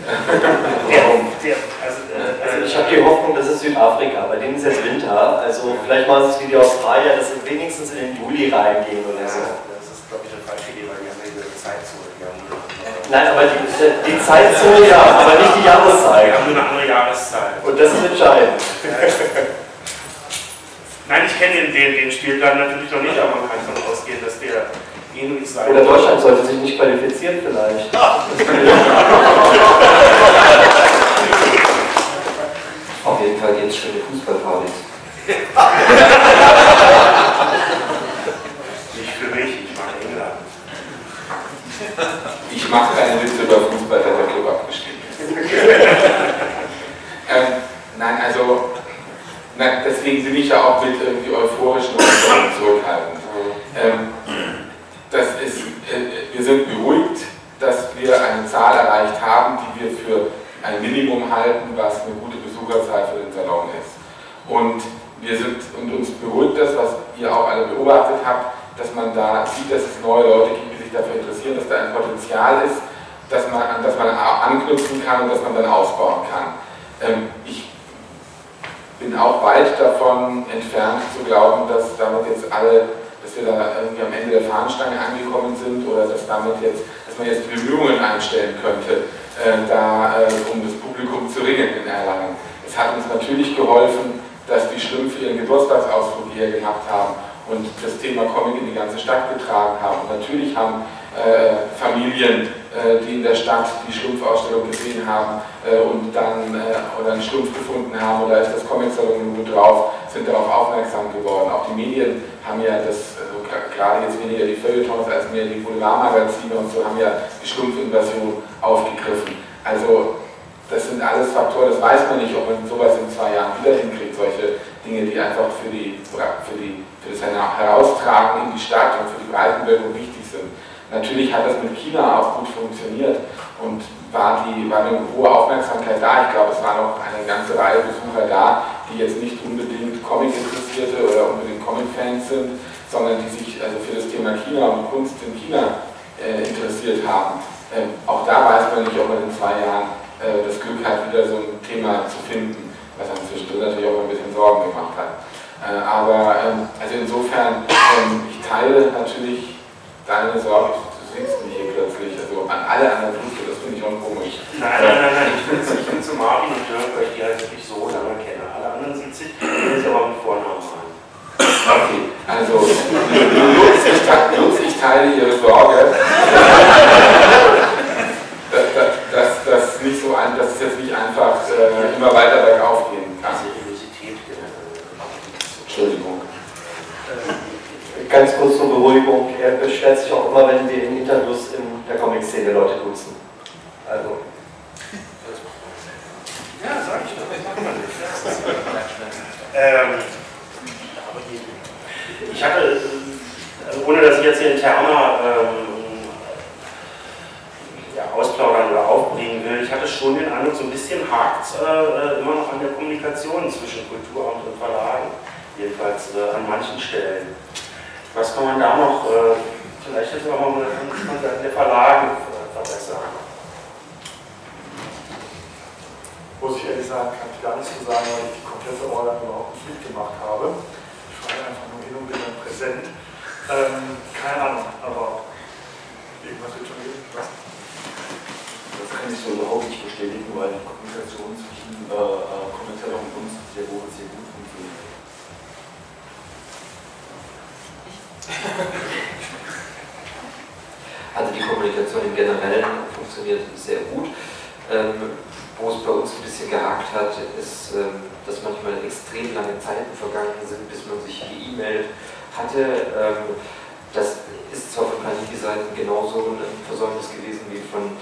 [0.02, 4.66] Der, der, also, äh, also ich habe die Hoffnung, das ist Südafrika, bei denen ist
[4.66, 5.38] jetzt Winter.
[5.46, 9.06] Also vielleicht machen sie es wie die Australier, dass sie wenigstens in den Juli reingehen
[9.06, 9.46] oder so.
[9.46, 10.34] Das ist, glaube ich,
[10.74, 12.10] wir haben ja die Zeitzone.
[12.18, 13.62] Wir haben eine andere- Nein, aber die,
[14.10, 16.34] die Zeitzone ja, aber nicht die wir Jahreszeit.
[16.34, 17.62] haben nur eine andere Jahreszeit.
[17.62, 18.58] Und das ist entscheidend.
[21.08, 24.18] Nein, ich kenne den, den, den Spielplan natürlich noch nicht, aber man kann davon ausgehen,
[24.24, 24.40] dass
[25.70, 27.94] Oder Deutschland sollte sich nicht qualifizieren vielleicht.
[33.04, 34.70] Auf jeden Fall es schöne Fußballpartys.
[38.96, 40.38] Nicht für mich, ich mag England.
[42.50, 45.02] Ich mache keine Witze über Fußball, hat der Club abgestimmt.
[47.28, 47.46] ähm,
[47.98, 48.70] nein, also
[49.58, 53.22] nein, deswegen bin ich ja auch mit irgendwie euphorischen Äußerungen zurückhaltend.
[53.74, 54.21] Ähm, das ist, äh,
[56.42, 57.22] wir sind beruhigt,
[57.60, 60.26] dass wir eine Zahl erreicht haben, die wir für
[60.66, 63.94] ein Minimum halten, was eine gute Besucherzahl für den Salon ist.
[64.50, 64.82] Und
[65.20, 69.46] wir sind und uns beruhigt das, was ihr auch alle beobachtet habt, dass man da
[69.46, 72.82] sieht, dass es neue Leute gibt, die sich dafür interessieren, dass da ein Potenzial ist,
[73.30, 76.54] dass man, an das man anknüpfen kann und das man dann ausbauen kann.
[77.08, 77.70] Ähm, ich
[78.98, 82.88] bin auch weit davon entfernt zu glauben, dass damit jetzt alle,
[83.32, 87.16] dass wir da irgendwie am Ende der Fahnenstange angekommen sind oder dass damit jetzt, dass
[87.18, 89.08] man jetzt Bemühungen einstellen könnte,
[89.40, 92.36] äh, da äh, um das Publikum zu ringen in Erlangen.
[92.66, 97.14] Es hat uns natürlich geholfen, dass die Schlümpfe ihren Geburtstagsausflug hierher gemacht haben
[97.48, 100.02] und das Thema Comic in die ganze Stadt getragen haben.
[100.02, 100.84] Und natürlich haben
[101.16, 102.48] äh, Familien,
[103.04, 107.52] die in der Stadt die Schlumpfausstellung gesehen haben äh, und dann äh, oder einen Schlumpf
[107.52, 111.50] gefunden haben oder ist das Comic-Salon drauf, sind darauf aufmerksam geworden.
[111.50, 113.44] Auch die Medien haben ja das, also
[113.76, 118.42] gerade jetzt weniger die Feuilletons als mehr die Boulevardmagazine und so haben ja die Schlumpfinvasion
[118.60, 119.36] aufgegriffen.
[119.64, 120.16] Also
[120.70, 123.76] das sind alles Faktoren, das weiß man nicht, ob man sowas in zwei Jahren wieder
[123.76, 128.96] hinkriegt, solche Dinge, die einfach für, die, für, die, für das Heraustragen in die Stadt
[129.04, 130.21] und für die Breitenbildung wichtig sind.
[130.92, 133.16] Natürlich hat das mit China auch gut funktioniert
[133.64, 133.80] und
[134.12, 136.28] war, die, war eine hohe Aufmerksamkeit da.
[136.28, 141.00] Ich glaube, es waren auch eine ganze Reihe Besucher da, die jetzt nicht unbedingt Comic-Interessierte
[141.00, 142.60] oder unbedingt Comic-Fans sind,
[142.92, 145.80] sondern die sich also für das Thema China und Kunst in China
[146.20, 147.40] äh, interessiert haben.
[147.72, 151.08] Ähm, auch da weiß man nicht, ob man in zwei Jahren äh, das Glück hat,
[151.08, 152.68] wieder so ein Thema zu finden,
[153.00, 155.24] was einem zwischendrin natürlich auch ein bisschen Sorgen gemacht hat.
[155.64, 159.56] Äh, aber ähm, also insofern, ähm, ich teile natürlich
[160.06, 160.74] deine Sorge,
[162.82, 164.34] alle anderen Fußball, das finde ich auch komisch.
[164.58, 167.22] Nein, nein, nein, nein, ich bin, ich bin zu Martin und Jörg, weil ich die
[167.22, 168.42] halt wirklich so lange kenne.
[168.50, 170.90] Alle anderen sind sich, ich aber mit Vornamen an.
[171.38, 175.94] Okay, also Lutz, ich, Lutz, ich teile Ihre Sorge,
[178.50, 182.42] dass, dass, dass, dass, nicht so ein, dass es jetzt nicht einfach äh, immer weiter
[182.42, 183.34] bergauf gehen kann.
[183.38, 184.74] Seriosität generell.
[185.62, 186.20] Entschuldigung.
[188.10, 191.51] Ganz kurz zur Beruhigung, er beschwert sich auch immer, wenn wir in Interviews
[192.22, 193.16] in der Comic-Szene Leute duzen.
[193.88, 194.18] Also,
[196.62, 197.90] Ja, sag ich doch, das machen wir nicht.
[199.54, 199.98] ähm,
[202.32, 202.80] ich hatte,
[203.66, 206.06] also ohne dass ich jetzt hier interner ähm,
[207.96, 211.60] ja, ausplaudern oder aufbringen will, ich hatte schon den Eindruck, so ein bisschen hakt es
[211.60, 215.10] äh, immer noch an der Kommunikation zwischen Kulturamt und Verlagen,
[215.58, 217.34] jedenfalls äh, an manchen Stellen.
[218.14, 219.34] Was kann man da noch, äh,
[219.84, 223.02] vielleicht jetzt auch mal von Seiten der Verlage äh, verbessern?
[226.40, 229.22] Muss ich ehrlich sagen, kann ich gar nicht so sagen, weil ich die komplette Orga
[229.22, 230.54] überhaupt nicht mitgemacht habe.
[230.58, 232.84] Ich fahre einfach nur hin und bin dann präsent.
[233.50, 235.26] Ähm, keine Ahnung, aber
[236.22, 237.02] irgendwas wird schon gehen.
[237.14, 237.26] Was?
[237.26, 243.10] Das kann ich so überhaupt nicht bestätigen, weil die Kommunikation zwischen äh, äh, Kommentar und
[243.22, 244.82] uns sehr wohl sehr gut funktioniert.
[251.14, 254.10] Also die Kommunikation im Generellen funktioniert sehr gut.
[254.66, 255.14] Ähm,
[255.60, 259.94] wo es bei uns ein bisschen gehakt hat, ist, ähm, dass manchmal extrem lange Zeiten
[259.94, 261.94] vergangen sind, bis man sich geemailt
[262.34, 262.90] hatte.
[262.98, 263.38] Ähm,
[263.94, 267.94] das ist zwar von Panini-Seiten genauso ein Versäumnis gewesen wie von,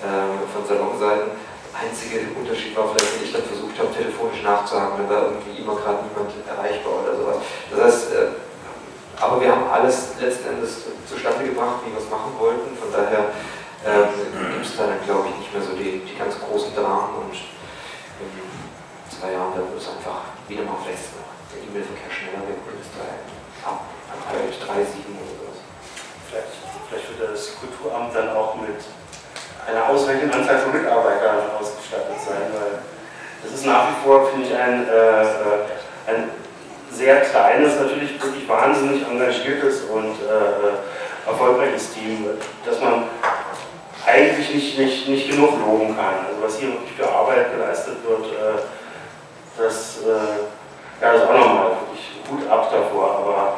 [0.00, 1.36] ähm, von Salonseiten.
[1.76, 5.76] Einzige Unterschied war vielleicht, wenn ich dann versucht habe, telefonisch nachzuhaken, dann war irgendwie immer
[5.76, 7.38] gerade niemand erreichbar oder sowas.
[7.68, 8.51] Das heißt, äh,
[9.22, 12.74] aber wir haben alles letzten Endes zustande gebracht, wie wir es machen wollten.
[12.74, 13.30] Von daher
[13.86, 17.22] ähm, gibt es da dann, glaube ich, nicht mehr so die, die ganz großen Dramen
[17.22, 17.34] und
[18.18, 18.30] in
[19.06, 21.14] zwei Jahren werden wir es einfach wieder mal vielleicht
[21.54, 23.14] der E-Mail-Verkehr schneller werden bis drei,
[23.62, 25.58] ab, ab halb drei, sieben oder sowas.
[26.26, 26.54] Vielleicht,
[26.90, 28.82] vielleicht wird das Kulturamt dann auch mit
[29.62, 32.82] einer ausreichenden Anzahl von Mitarbeitern ausgestattet sein, weil
[33.46, 36.30] das ist nach wie vor, finde ich, ein, äh, äh, ein
[36.92, 42.26] sehr kleines, natürlich wirklich wahnsinnig engagiertes und äh, erfolgreiches Team,
[42.64, 43.04] dass man
[44.06, 46.26] eigentlich nicht, nicht, nicht genug loben kann.
[46.28, 48.62] Also was hier wirklich für Arbeit geleistet wird, äh,
[49.58, 53.54] das, äh, ja, ist auch nochmal wirklich gut ab davor, aber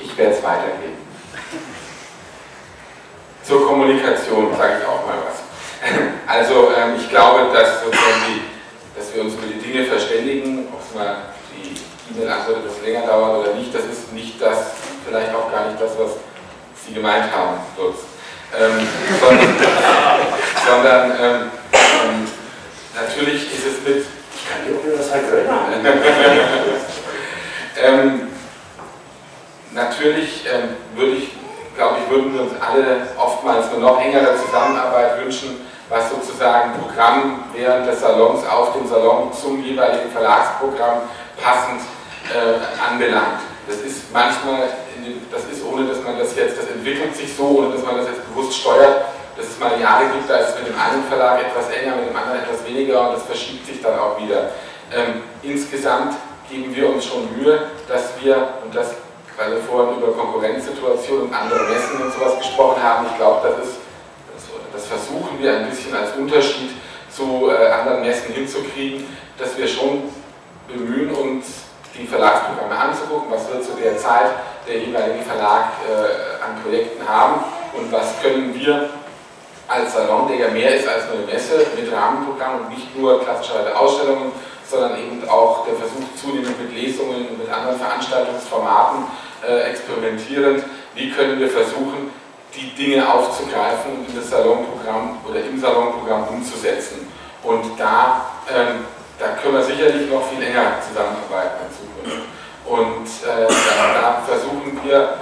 [0.00, 0.98] ich werde es weitergeben.
[3.44, 5.42] Zur Kommunikation sage ich auch mal was.
[6.26, 8.42] Also ähm, ich glaube, dass, die,
[8.98, 11.16] dass wir uns über die Dinge verständigen, ob es mal
[11.52, 11.76] die
[12.14, 14.70] E-Mail-Antwort etwas länger dauert oder nicht, das ist nicht das,
[15.04, 16.12] vielleicht auch gar nicht das, was
[16.86, 17.98] Sie gemeint haben, Lutz.
[18.58, 18.86] Ähm,
[19.20, 19.54] sondern,
[20.66, 22.28] sondern ähm, ähm,
[22.94, 24.04] natürlich ist es mit.
[24.34, 25.48] Ich kann dir auch das halt hören.
[27.82, 28.28] ähm,
[29.72, 31.30] natürlich ähm, würde ich,
[31.76, 37.44] glaube ich, würden wir uns alle oftmals eine noch engere Zusammenarbeit wünschen, was sozusagen Programm
[37.54, 41.02] während des Salons auf dem Salon zum jeweiligen Verlagsprogramm
[41.42, 41.80] passend
[42.28, 43.40] äh, anbelangt.
[43.66, 44.68] Das ist manchmal,
[45.30, 48.06] das ist ohne dass man das jetzt, das entwickelt sich so, ohne dass man das
[48.08, 49.04] jetzt bewusst steuert,
[49.36, 52.10] dass es mal Jahre gibt, da ist es mit dem einen Verlag etwas enger, mit
[52.10, 54.50] dem anderen etwas weniger und das verschiebt sich dann auch wieder.
[54.94, 56.14] Ähm, insgesamt
[56.50, 58.94] geben wir uns schon Mühe, dass wir, und das,
[59.36, 59.62] weil wir
[60.32, 63.68] Konkurrenzsituationen und andere Messen und sowas gesprochen haben, ich glaube, das
[64.72, 66.70] das, versuchen wir ein bisschen als Unterschied
[67.10, 69.06] zu äh, anderen Messen hinzukriegen,
[69.38, 70.04] dass wir schon
[70.66, 71.64] bemühen, uns
[71.96, 74.30] die Verlagsprogramme anzugucken, was wird zu der Zeit
[74.66, 77.44] der jeweilige Verlag äh, an Projekten haben
[77.76, 78.88] und was können wir
[79.68, 83.22] als Salon, der ja mehr ist als nur eine Messe, mit Rahmenprogrammen und nicht nur
[83.22, 84.32] klassischerweise Ausstellungen,
[84.68, 89.04] sondern eben auch der Versuch zunehmend mit Lesungen und mit anderen Veranstaltungsformaten
[89.46, 92.10] äh, experimentierend, wie können wir versuchen,
[92.54, 97.08] die Dinge aufzugreifen und in das Salonprogramm oder im Salonprogramm umzusetzen.
[97.42, 98.84] Und da ähm,
[99.22, 102.26] da können wir sicherlich noch viel enger zusammenarbeiten in Zukunft.
[102.66, 103.46] Und äh,
[104.00, 105.14] da, versuchen wir,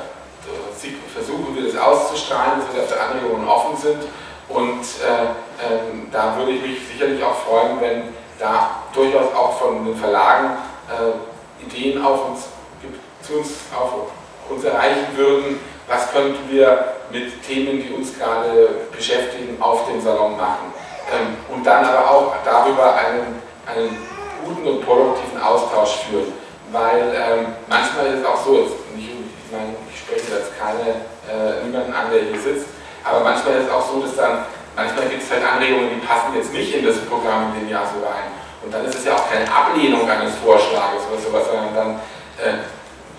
[1.12, 4.02] versuchen wir das auszustrahlen, dass wir dafür Anregungen offen sind.
[4.48, 5.80] Und äh, äh,
[6.11, 8.02] da würde ich mich sicherlich auch freuen, wenn
[8.38, 10.56] da durchaus auch von den Verlagen
[10.88, 12.48] äh, Ideen auf uns,
[13.31, 14.11] zu uns, auf
[14.49, 20.37] uns erreichen würden, was könnten wir mit Themen, die uns gerade beschäftigen, auf dem Salon
[20.37, 20.73] machen.
[21.49, 23.97] Und dann aber auch darüber einen einen
[24.45, 26.33] guten und produktiven Austausch führen.
[26.73, 31.64] Weil ähm, manchmal ist es auch so, ich, ich meine, ich spreche jetzt keine, äh,
[31.64, 32.66] niemanden an, der hier sitzt,
[33.03, 34.45] aber manchmal ist es auch so, dass dann,
[34.77, 37.87] manchmal gibt es halt Anregungen, die passen jetzt nicht in das Programm in dem Jahr
[37.90, 38.31] so rein.
[38.62, 41.90] Und dann ist es ja auch keine Ablehnung eines Vorschlages oder sowas, sondern dann,
[42.38, 42.62] äh,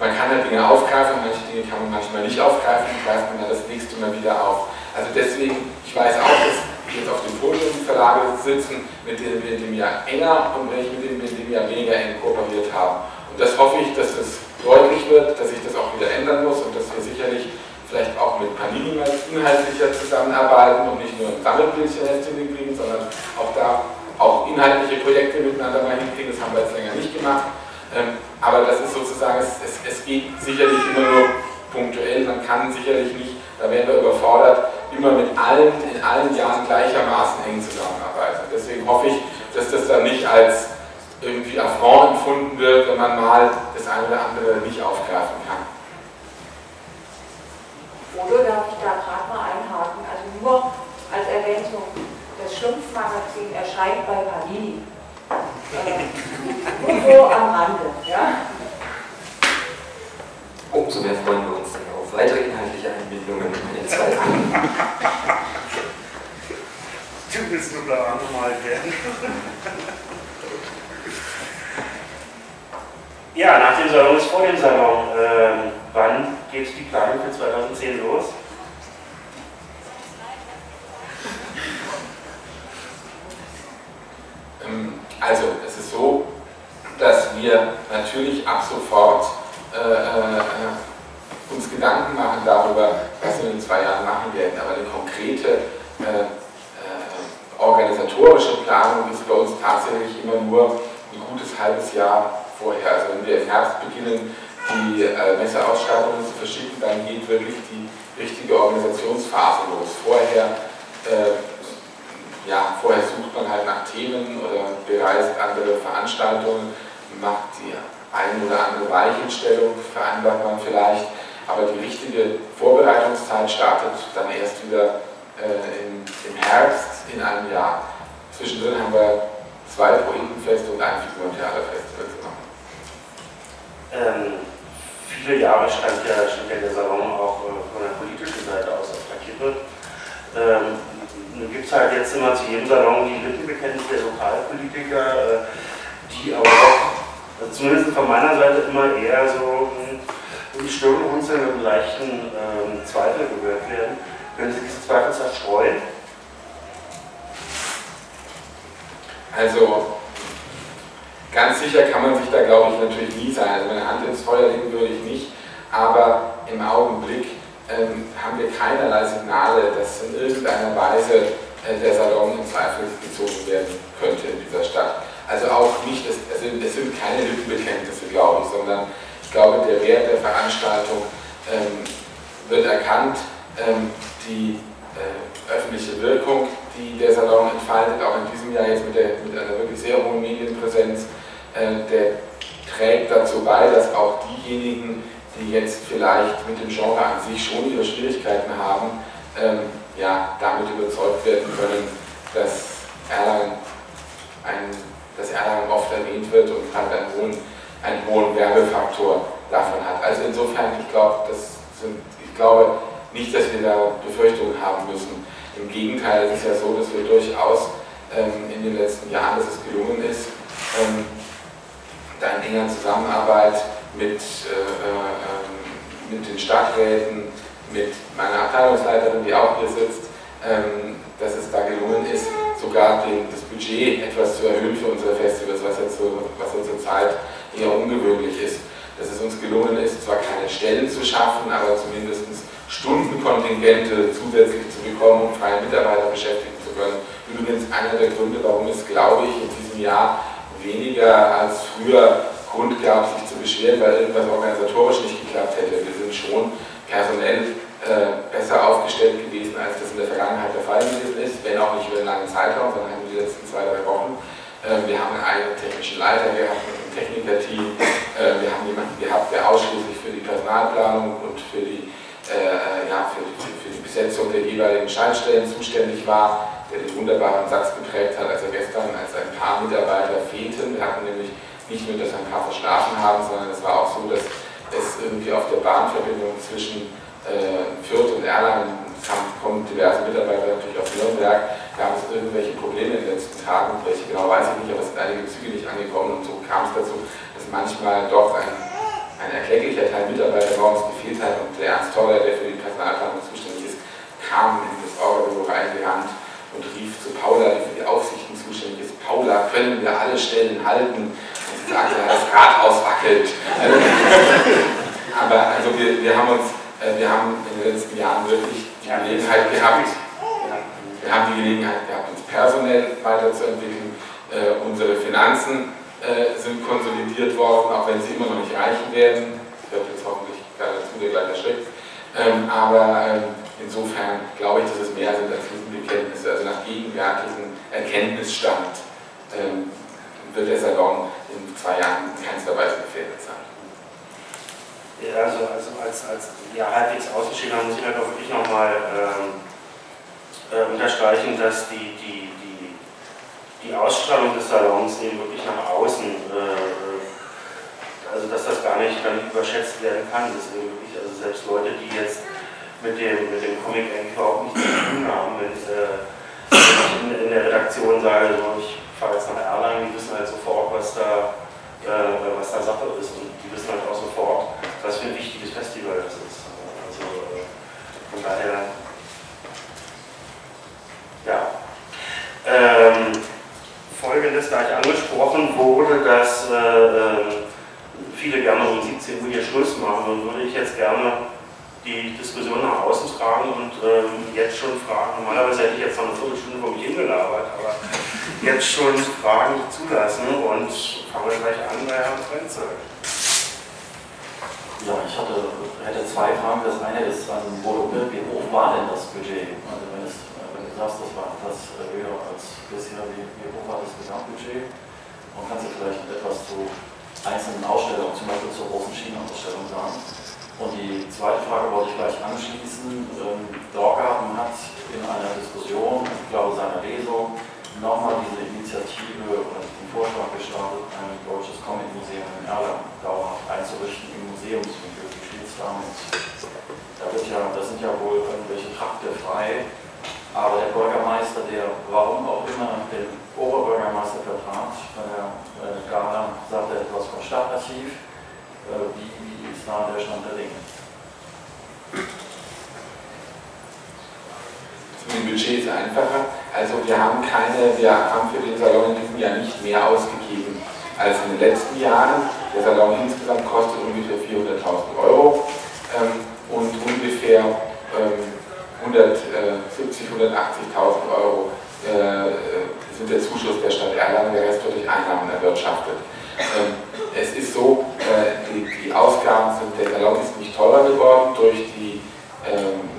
[0.02, 3.46] man kann halt Dinge aufgreifen, manche Dinge kann man manchmal nicht aufgreifen, die greift man
[3.46, 4.74] dann das nächste Mal wieder auf.
[4.98, 6.58] Also deswegen, ich weiß auch, dass
[6.90, 10.74] die jetzt auf dem Podium Verlage sitzen, mit denen wir in dem Jahr enger und
[10.74, 13.06] welche mit denen wir in dem Jahr weniger eng kooperiert haben.
[13.30, 16.66] Und das hoffe ich, dass das deutlich wird, dass sich das auch wieder ändern muss
[16.66, 17.54] und dass wir sicherlich
[17.86, 23.06] vielleicht auch mit Panini mal inhaltlicher zusammenarbeiten und nicht nur ein Sammelbildchen hinkriegen, sondern
[23.38, 23.86] auch da
[24.18, 26.34] auch inhaltliche Projekte miteinander mal hinkriegen.
[26.34, 27.61] Das haben wir jetzt länger nicht gemacht.
[27.96, 31.26] Ähm, aber das ist sozusagen, es, es, geht sicherlich immer nur
[31.74, 32.26] punktuell.
[32.26, 37.46] Man kann sicherlich nicht, da werden wir überfordert, immer mit allen in allen Jahren gleichermaßen
[37.46, 38.48] eng zusammenarbeiten.
[38.54, 39.16] Deswegen hoffe ich,
[39.54, 40.68] dass das dann nicht als
[41.22, 45.62] irgendwie Affront empfunden wird, wenn man mal das eine oder andere nicht aufgreifen kann.
[48.26, 50.04] Oder darf ich da gerade mal einhaken?
[50.10, 50.72] Also nur
[51.12, 51.84] als Ergänzung,
[52.42, 54.82] das Schlumpfmagazin erscheint bei Panini.
[55.74, 57.86] Äh, nur so am Rande.
[58.08, 58.34] Ja?
[60.72, 64.06] Umso mehr freuen wir uns dann auf weitere inhaltliche Einbindungen in den zwei
[67.34, 68.94] Du willst nur da angemalt werden.
[73.34, 75.08] Ja, nach dem Salon ist vor dem Salon.
[75.18, 78.26] Ähm, wann geht die Planung für 2010 los?
[84.68, 86.26] Ähm, also, es ist so,
[87.00, 89.26] dass wir natürlich ab sofort
[89.74, 94.54] äh, äh, uns Gedanken machen darüber, was wir in zwei Jahren machen werden.
[94.60, 95.48] Aber eine konkrete
[96.00, 102.92] äh, äh, organisatorische Planung ist bei uns tatsächlich immer nur ein gutes halbes Jahr vorher.
[102.92, 104.36] Also wenn wir im Herbst beginnen,
[104.70, 107.90] die äh, Messeausschreibungen zu verschicken, dann geht wirklich die
[108.22, 109.90] richtige Organisationsphase los.
[110.06, 110.46] Vorher,
[111.10, 111.51] äh,
[112.48, 116.74] ja, vorher sucht man halt nach Themen oder bereist andere Veranstaltungen,
[117.20, 117.74] macht die
[118.12, 121.08] eine oder andere Weichenstellung, vereinbart man vielleicht
[121.48, 125.02] aber die richtige Vorbereitungszeit startet dann erst wieder
[125.42, 127.84] äh, im, im, Herbst in einem Jahr.
[128.32, 129.24] Zwischendrin haben wir
[129.68, 132.44] zwei Poetenfeste und ein Figur- und Theaterfestival zu machen.
[133.92, 134.34] Ähm,
[135.08, 138.92] viele Jahre stand ja, stand ja der Salon auch äh, von der politischen Seite aus
[138.92, 139.58] auf der Kippe.
[140.38, 140.80] Ähm,
[141.42, 145.40] nun gibt es halt jetzt immer zu jedem Salon die Lippenbekenntnisse der Lokalpolitiker, äh,
[146.12, 146.46] die aber
[147.42, 149.72] also zumindest von meiner Seite, immer eher so
[150.60, 153.98] in Stirnrunzeln mit leichten ähm, Zweifel gehört werden.
[154.38, 155.78] Können Sie diese Zweifel zerstreuen?
[159.36, 159.98] Also
[161.34, 163.50] ganz sicher kann man sich da, glaube ich, natürlich nie sein.
[163.50, 165.32] Also meine Hand ins Feuer legen würde ich nicht,
[165.72, 167.26] aber im Augenblick
[167.72, 171.32] ähm, haben wir keinerlei Signale, dass in irgendeiner Weise
[171.64, 175.04] äh, der Salon in Zweifel gezogen werden könnte in dieser Stadt.
[175.28, 178.88] Also auch nicht, es, es, sind, keine Lippenbekenntnisse, glaube ich, sondern
[179.24, 181.04] ich glaube, der Wert der Veranstaltung
[181.52, 181.86] ähm,
[182.50, 183.18] wird erkannt,
[183.58, 183.92] ähm,
[184.28, 184.60] die
[184.98, 189.38] äh, öffentliche Wirkung, die der Salon entfaltet, auch in diesem Jahr jetzt mit, der, mit
[189.38, 191.06] einer wirklich sehr hohen Medienpräsenz,
[191.54, 192.20] äh, der
[192.76, 195.04] trägt dazu bei, dass auch diejenigen,
[195.42, 199.00] die jetzt vielleicht mit dem Genre an sich schon ihre Schwierigkeiten haben,
[199.42, 199.60] ähm,
[199.98, 201.88] ja, damit überzeugt werden können,
[202.34, 203.54] dass Erlangen,
[204.44, 204.72] ein,
[205.18, 207.38] dass Erlangen oft erwähnt wird und halt einen hohen,
[207.84, 210.04] einen hohen Werbefaktor davon hat.
[210.04, 212.78] Also insofern, ich glaube, das sind, ich glaube
[213.14, 215.26] nicht, dass wir da Befürchtungen haben müssen.
[215.58, 217.70] Im Gegenteil, es ist ja so, dass wir durchaus
[218.16, 220.28] ähm, in den letzten Jahren, dass es gelungen ist,
[220.80, 221.06] ähm,
[222.20, 223.56] da in enger Zusammenarbeit
[223.98, 227.24] mit, äh, äh, mit den Stadträten,
[227.74, 230.10] mit meiner Abteilungsleiterin, die auch hier sitzt,
[230.44, 232.28] ähm, dass es da gelungen ist,
[232.60, 236.64] sogar den, das Budget etwas zu erhöhen für unsere Festivals, was jetzt so, was ja
[236.64, 237.18] zurzeit
[237.58, 238.60] eher ungewöhnlich ist.
[238.98, 242.22] Dass es uns gelungen ist, zwar keine Stellen zu schaffen, aber zumindest
[242.68, 246.98] Stundenkontingente zusätzlich zu bekommen, um freie Mitarbeiter beschäftigen zu können.
[247.28, 250.24] Übrigens einer der Gründe, warum es, glaube ich, in diesem Jahr
[250.64, 255.80] weniger als früher Grund gab, sich zu beschweren, weil irgendwas organisatorisch nicht geklappt hätte.
[255.80, 256.52] Wir sind schon
[256.88, 257.56] personell
[257.88, 261.76] äh, besser aufgestellt gewesen, als das in der Vergangenheit der Fall gewesen ist, wenn auch
[261.80, 264.20] nicht über einen langen Zeitraum, sondern in den letzten zwei, drei Wochen.
[264.62, 267.74] Äh, wir haben einen technischen Leiter gehabt einem Technikerteam.
[268.20, 271.88] Äh, wir haben jemanden gehabt, der ausschließlich für die Personalplanung und für die,
[272.28, 277.48] äh, ja, für die, für die Besetzung der jeweiligen Schaltstellen zuständig war, der den wunderbaren
[277.50, 280.76] Satz geprägt hat, als er gestern, als ein paar Mitarbeiter fehlten.
[280.76, 281.32] Wir hatten nämlich
[281.72, 284.20] nicht nur, dass ein paar verschlafen haben, sondern es war auch so, dass
[284.76, 286.92] es irgendwie auf der Bahnverbindung zwischen
[287.24, 289.10] äh, Fürth und Erlangen, es
[289.42, 294.06] kommen diverse Mitarbeiter natürlich aus Nürnberg, gab es irgendwelche Probleme in den letzten Tagen, welche
[294.06, 296.76] genau weiß ich nicht, aber es sind einige Züge nicht angekommen und so kam es
[296.78, 297.02] dazu,
[297.34, 298.52] dass manchmal doch ein,
[299.18, 303.24] ein erklecklicher Teil Mitarbeiter morgens gefehlt hat und der Ernst Toller, der für die Personalplanung
[303.26, 303.78] zuständig ist,
[304.22, 306.12] kam in das Orgelbüro reingerannt
[306.54, 310.62] und rief zu Paula, die für die Aufsichten zuständig ist, Paula, können wir alle Stellen
[310.64, 311.12] halten?
[311.72, 313.30] Sagte, das Rathaus wackelt.
[315.22, 318.90] Aber also wir, wir, haben uns, äh, wir haben in den letzten Jahren wirklich die
[318.90, 319.88] Gelegenheit gehabt,
[321.02, 323.96] wir haben die Gelegenheit gehabt, uns personell weiterzuentwickeln.
[324.32, 329.42] Äh, unsere Finanzen äh, sind konsolidiert worden, auch wenn sie immer noch nicht reichen werden.
[329.64, 331.68] Das wird jetzt hoffentlich gerade zu der gleiche Schritt.
[332.16, 333.24] Ähm, aber ähm,
[333.60, 336.32] insofern glaube ich, dass es mehr sind als Lippenbekenntnisse.
[336.32, 338.72] Also nach gegenwärtigem Erkenntnisstand
[339.36, 339.72] ähm,
[340.34, 343.36] wird der Salon in zwei Jahren in keinster Weise gefährdet sein.
[345.02, 349.34] Ja, also, also als, als ja, halbwegs Außenstehender muss ich halt auch wirklich nochmal ähm,
[350.52, 352.76] äh, unterstreichen, dass die, die, die,
[353.64, 357.02] die Ausstrahlung des Salons eben wirklich nach außen, äh,
[358.14, 360.38] also dass das gar nicht, gar nicht überschätzt werden kann.
[360.38, 362.20] Ist wirklich, also selbst Leute, die jetzt
[362.84, 365.98] mit dem, mit dem Comic eigentlich überhaupt nichts zu tun haben, wenn, äh,
[366.52, 370.28] ich in, in, der Redaktion sage, so, ich fahre jetzt nach Erlangen, die wissen halt
[370.28, 371.34] sofort, was da,
[371.90, 374.50] äh, was da Sache ist und die wissen halt auch sofort,
[374.84, 376.46] was für ein wichtiges Festival das ist.
[376.86, 378.70] Also äh, von daher,
[381.26, 381.48] ja.
[382.46, 383.12] Ähm,
[384.00, 387.28] Folgendes gleich angesprochen wurde, dass äh, ähm,
[388.16, 391.31] viele gerne um 17 Uhr hier Schluss machen und würde ich jetzt gerne
[391.86, 395.24] die Diskussion nach außen tragen und ähm, jetzt schon fragen.
[395.24, 397.74] Normalerweise hätte ich jetzt noch eine Viertelstunde vor mich hingelabert, aber
[398.42, 400.70] jetzt schon Fragen zulassen und
[401.10, 402.78] fangen wir gleich an bei Herrn Frenzel.
[404.86, 405.38] Ja, ich hatte,
[405.86, 406.62] hätte zwei Fragen.
[406.66, 409.58] Das eine ist an Bodo wie hoch war denn das Budget?
[409.70, 410.26] Also wenn, es,
[410.58, 414.70] wenn du sagst, das war etwas höher als bisher, wie, wie hoch war das Gesamtbudget?
[415.38, 416.66] Und kannst du vielleicht etwas zu
[417.26, 419.98] einzelnen Ausstellungen, zum Beispiel zur großen China-Ausstellung sagen?
[420.62, 423.10] Und die zweite Frage wollte ich gleich anschließen.
[423.18, 424.54] Ähm, Dorgarten hat
[424.94, 427.34] in einer Diskussion, ich glaube seiner Lesung,
[427.82, 434.30] nochmal diese Initiative oder den Vorschlag gestartet, ein deutsches Comic-Museum in Erlangen dauerhaft einzurichten im
[434.30, 435.10] Museumswinkel.
[435.10, 435.98] Wie steht es damit?
[437.02, 439.66] Da, wird ja, da sind ja wohl irgendwelche Trakte frei,
[440.38, 445.26] aber der Bürgermeister, der warum auch immer den Oberbürgermeister vertrat, bei der
[445.66, 447.98] äh, Gala sagte etwas vom Stadtarchiv.
[449.62, 450.58] Äh, ist da der Stand der Dinge?
[455.02, 456.26] Zum Budget ist einfacher.
[456.56, 460.62] Also wir haben keine, wir haben für den Salon in diesem Jahr nicht mehr ausgegeben
[460.98, 462.30] als in den letzten Jahren.
[462.56, 465.48] Der Salon insgesamt kostet ungefähr 400.000 Euro
[465.98, 468.22] ähm, und ungefähr ähm,
[468.86, 469.14] 170.000,
[470.18, 470.74] 180.000
[471.18, 471.52] Euro
[471.86, 472.32] äh,
[472.98, 475.98] sind der Zuschuss der Stadt Erlangen, der Rest wird durch Einnahmen erwirtschaftet.
[476.38, 476.74] Ähm,
[477.16, 481.58] es ist so, äh, die, die, Ausgaben sind, der Salon ist nicht teurer geworden durch
[481.76, 482.02] die
[482.46, 482.90] ähm,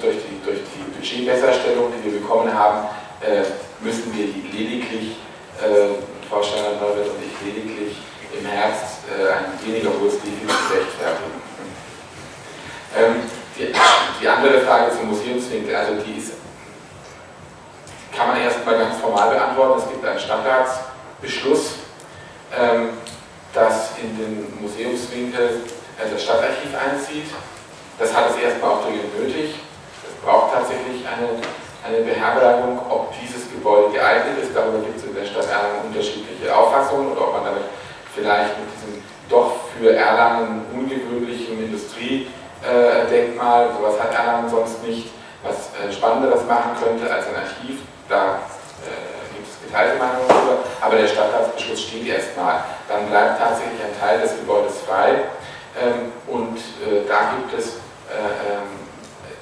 [0.00, 2.88] durch die, durch die Budgetbesserstellung, die wir bekommen haben,
[3.20, 3.42] äh,
[3.80, 5.16] müssen wir lediglich,
[5.60, 7.96] äh, Frau Steiner-Neuwirth und ich, lediglich
[8.38, 11.42] im Herbst äh, ein weniger hohes Defizit rechtfertigen.
[12.96, 13.16] Ähm,
[13.58, 13.72] die,
[14.20, 16.32] die, andere Frage zum Museumswinkel, also die ist,
[18.16, 19.82] kann man erstmal ganz formal beantworten.
[19.82, 21.74] Es gibt einen Stadtratsbeschluss,
[22.58, 22.90] ähm,
[23.52, 25.64] das in den Museumswinkel
[25.98, 27.26] äh, das Stadtarchiv einzieht.
[27.98, 29.56] Das hat es erstmal auch dringend nötig.
[30.06, 31.28] Es braucht tatsächlich eine,
[31.84, 34.54] eine Beherbergung, ob dieses Gebäude geeignet ist.
[34.54, 37.64] Darüber gibt es in der Stadt Erlangen unterschiedliche Auffassungen oder ob man damit
[38.14, 45.10] vielleicht mit diesem doch für Erlangen ungewöhnlichen Industriedenkmal, sowas hat Erlangen sonst nicht,
[45.42, 47.80] was äh, Spannenderes machen könnte als ein Archiv.
[48.08, 48.40] Da
[49.70, 52.64] geteilte Meinungen darüber, aber der Stadtratsbeschluss steht erstmal.
[52.88, 55.30] Dann bleibt tatsächlich ein Teil des Gebäudes frei
[55.78, 57.76] ähm, und äh, da gibt es
[58.10, 58.18] äh,
[58.50, 58.66] ähm,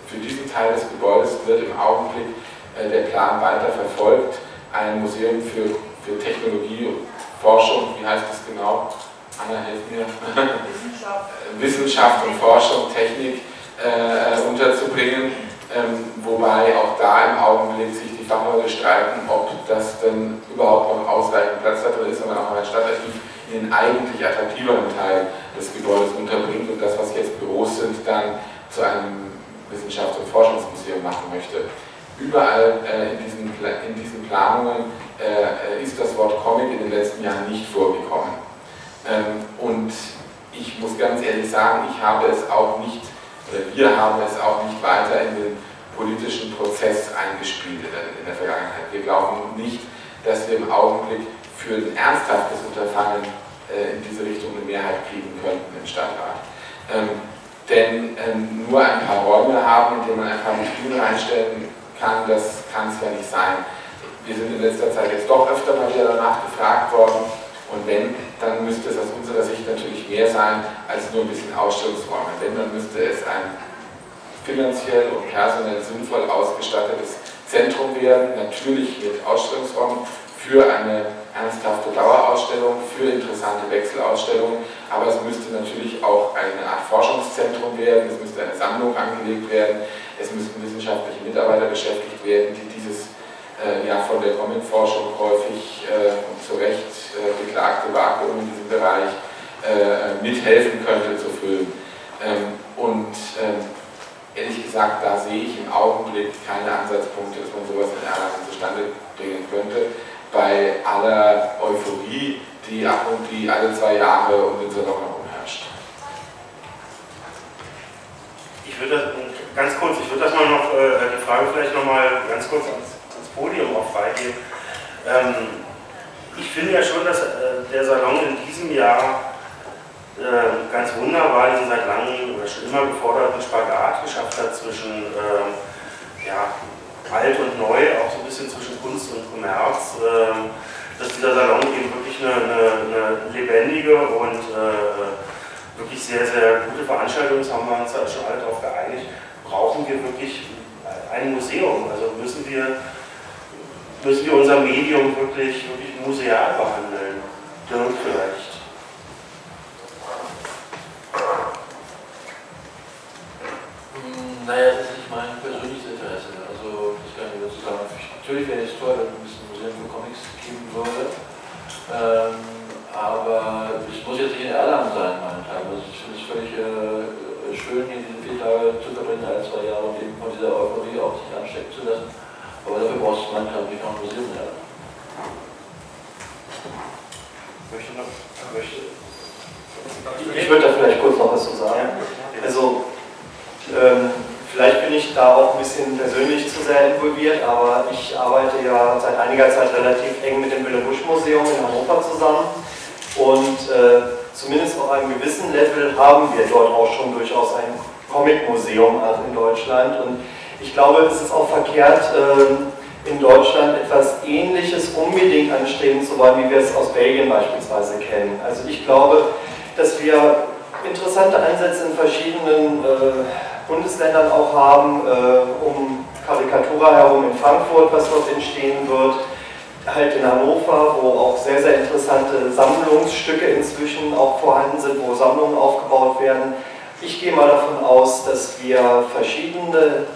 [0.06, 2.36] für diesen Teil des Gebäudes wird im Augenblick
[2.78, 4.38] äh, der Plan weiter verfolgt.
[4.72, 7.08] Ein Museum für, für Technologie und
[7.40, 8.92] Forschung, wie heißt das genau?
[9.38, 10.04] Anna, hilf mir.
[10.04, 11.30] Wissenschaft.
[11.58, 13.40] Wissenschaft und Forschung, Technik
[13.82, 15.32] äh, unterzubringen,
[15.74, 21.62] ähm, wobei auch da im Augenblick sich Fachleute streiten, ob das denn überhaupt noch ausreichend
[21.62, 23.16] Platz da drin ist, wenn man auch ein Stadtarchiv
[23.50, 28.38] in den eigentlich attraktiveren Teil des Gebäudes unterbringt und das, was jetzt Büros sind, dann
[28.68, 29.32] zu einem
[29.72, 31.64] Wissenschafts- und Forschungsmuseum machen möchte.
[32.20, 37.22] Überall äh, in, diesen, in diesen Planungen äh, ist das Wort Comic in den letzten
[37.22, 38.34] Jahren nicht vorgekommen.
[39.08, 39.92] Ähm, und
[40.52, 43.02] ich muss ganz ehrlich sagen, ich habe es auch nicht,
[43.50, 45.56] oder wir haben es auch nicht weiter in den
[45.98, 48.86] politischen Prozess eingespielt in der Vergangenheit.
[48.92, 49.80] Wir glauben nicht,
[50.24, 51.26] dass wir im Augenblick
[51.58, 53.26] für ein ernsthaftes Unterfangen
[53.66, 56.38] äh, in diese Richtung eine Mehrheit kriegen könnten im Stadtrat.
[56.94, 57.10] Ähm,
[57.68, 61.68] denn ähm, nur ein paar Räume haben, in denen man einfach Vitrinen reinstellen
[62.00, 63.66] kann, das kann es ja nicht sein.
[64.24, 67.26] Wir sind in letzter Zeit jetzt doch öfter mal wieder danach gefragt worden
[67.72, 71.52] und wenn, dann müsste es aus unserer Sicht natürlich mehr sein als nur ein bisschen
[71.52, 72.32] Ausstellungsräume.
[72.40, 73.52] Wenn, dann müsste es ein
[74.48, 80.08] finanziell und personell sinnvoll ausgestattetes Zentrum werden, natürlich mit Ausstellungsräumen
[80.40, 81.04] für eine
[81.36, 88.20] ernsthafte Dauerausstellung, für interessante Wechselausstellungen, aber es müsste natürlich auch eine Art Forschungszentrum werden, es
[88.20, 89.84] müsste eine Sammlung angelegt werden,
[90.18, 93.12] es müssten wissenschaftliche Mitarbeiter beschäftigt werden, die dieses
[93.60, 96.88] äh, ja von der Comic-Forschung häufig äh, und zu Recht
[97.20, 99.12] äh, beklagte Vakuum in diesem Bereich
[99.60, 101.70] äh, mithelfen könnte zu füllen.
[102.24, 103.77] Ähm, und ähm,
[104.38, 108.82] ehrlich gesagt, da sehe ich im Augenblick keine Ansatzpunkte, dass man sowas in Erlangen zustande
[109.16, 109.86] bringen könnte
[110.32, 115.64] bei aller Euphorie, die ab und die alle zwei Jahre um den Salon herum herrscht.
[118.66, 119.04] Ich würde das,
[119.56, 123.00] ganz kurz, ich würde das mal noch, äh, die Frage vielleicht nochmal ganz kurz ans,
[123.16, 124.34] ans, Podium auch freigeben.
[125.06, 125.34] Ähm,
[126.36, 129.34] ich finde ja schon, dass äh, der Salon in diesem Jahr
[130.20, 135.54] äh, ganz wunderbar diesen seit langem oder schon immer geforderten Spagat geschafft hat zwischen ähm,
[136.26, 136.52] ja,
[137.10, 141.62] alt und neu, auch so ein bisschen zwischen Kunst und Kommerz, äh, dass dieser Salon
[141.62, 147.68] eben wirklich eine, eine, eine lebendige und äh, wirklich sehr, sehr gute Veranstaltung ist, haben
[147.68, 149.06] wir uns da schon alle darauf geeinigt,
[149.44, 150.48] brauchen wir wirklich
[151.12, 151.88] ein Museum.
[151.90, 152.78] Also müssen wir,
[154.04, 157.22] müssen wir unser Medium wirklich, wirklich museal behandeln.
[157.70, 158.58] Dirk vielleicht.
[163.94, 166.38] Hm, naja, das ist nicht mein persönliches Interesse
[167.68, 167.80] sagen,
[168.22, 171.12] natürlich wäre es toll, wenn es ein Museum für Comics geben würde.
[171.92, 172.36] Ähm,
[172.96, 175.68] aber es muss jetzt nicht in Erlangen sein, meine Teil.
[175.68, 177.04] Also ich finde es völlig äh,
[177.52, 180.96] schön, hier diese vier Tage zu verbringen, ein, zwei Jahre und eben von dieser Euphorie
[180.96, 182.08] auch sich anstecken zu lassen.
[182.64, 184.48] Aber dafür brauchst du manchmal nicht auch ein Museum ja.
[187.68, 188.08] Möchte noch,
[188.56, 188.80] möchte.
[190.32, 192.00] Ich würde da vielleicht kurz noch was zu sagen.
[192.40, 192.84] Also,
[193.76, 194.10] ähm,
[194.52, 198.98] vielleicht bin ich da auch ein bisschen persönlich zu sehr involviert, aber ich arbeite ja
[199.00, 202.46] seit einiger Zeit relativ eng mit dem Wille Busch Museum in Hannover zusammen
[203.16, 207.74] und äh, zumindest auf einem gewissen Level haben wir dort auch schon durchaus ein
[208.12, 210.20] Comic-Museum in Deutschland und
[210.60, 216.44] ich glaube, es ist auch verkehrt, äh, in Deutschland etwas Ähnliches unbedingt anstreben zu wollen,
[216.44, 218.40] wie wir es aus Belgien beispielsweise kennen.
[218.44, 219.28] Also ich glaube,
[219.76, 220.44] dass wir
[220.88, 228.10] interessante Ansätze in verschiedenen äh, Bundesländern auch haben, äh, um Karikatura herum in Frankfurt, was
[228.10, 229.14] dort entstehen wird,
[229.86, 235.56] halt in Hannover, wo auch sehr, sehr interessante Sammlungsstücke inzwischen auch vorhanden sind, wo Sammlungen
[235.56, 236.54] aufgebaut werden.
[237.00, 240.06] Ich gehe mal davon aus, dass wir verschiedene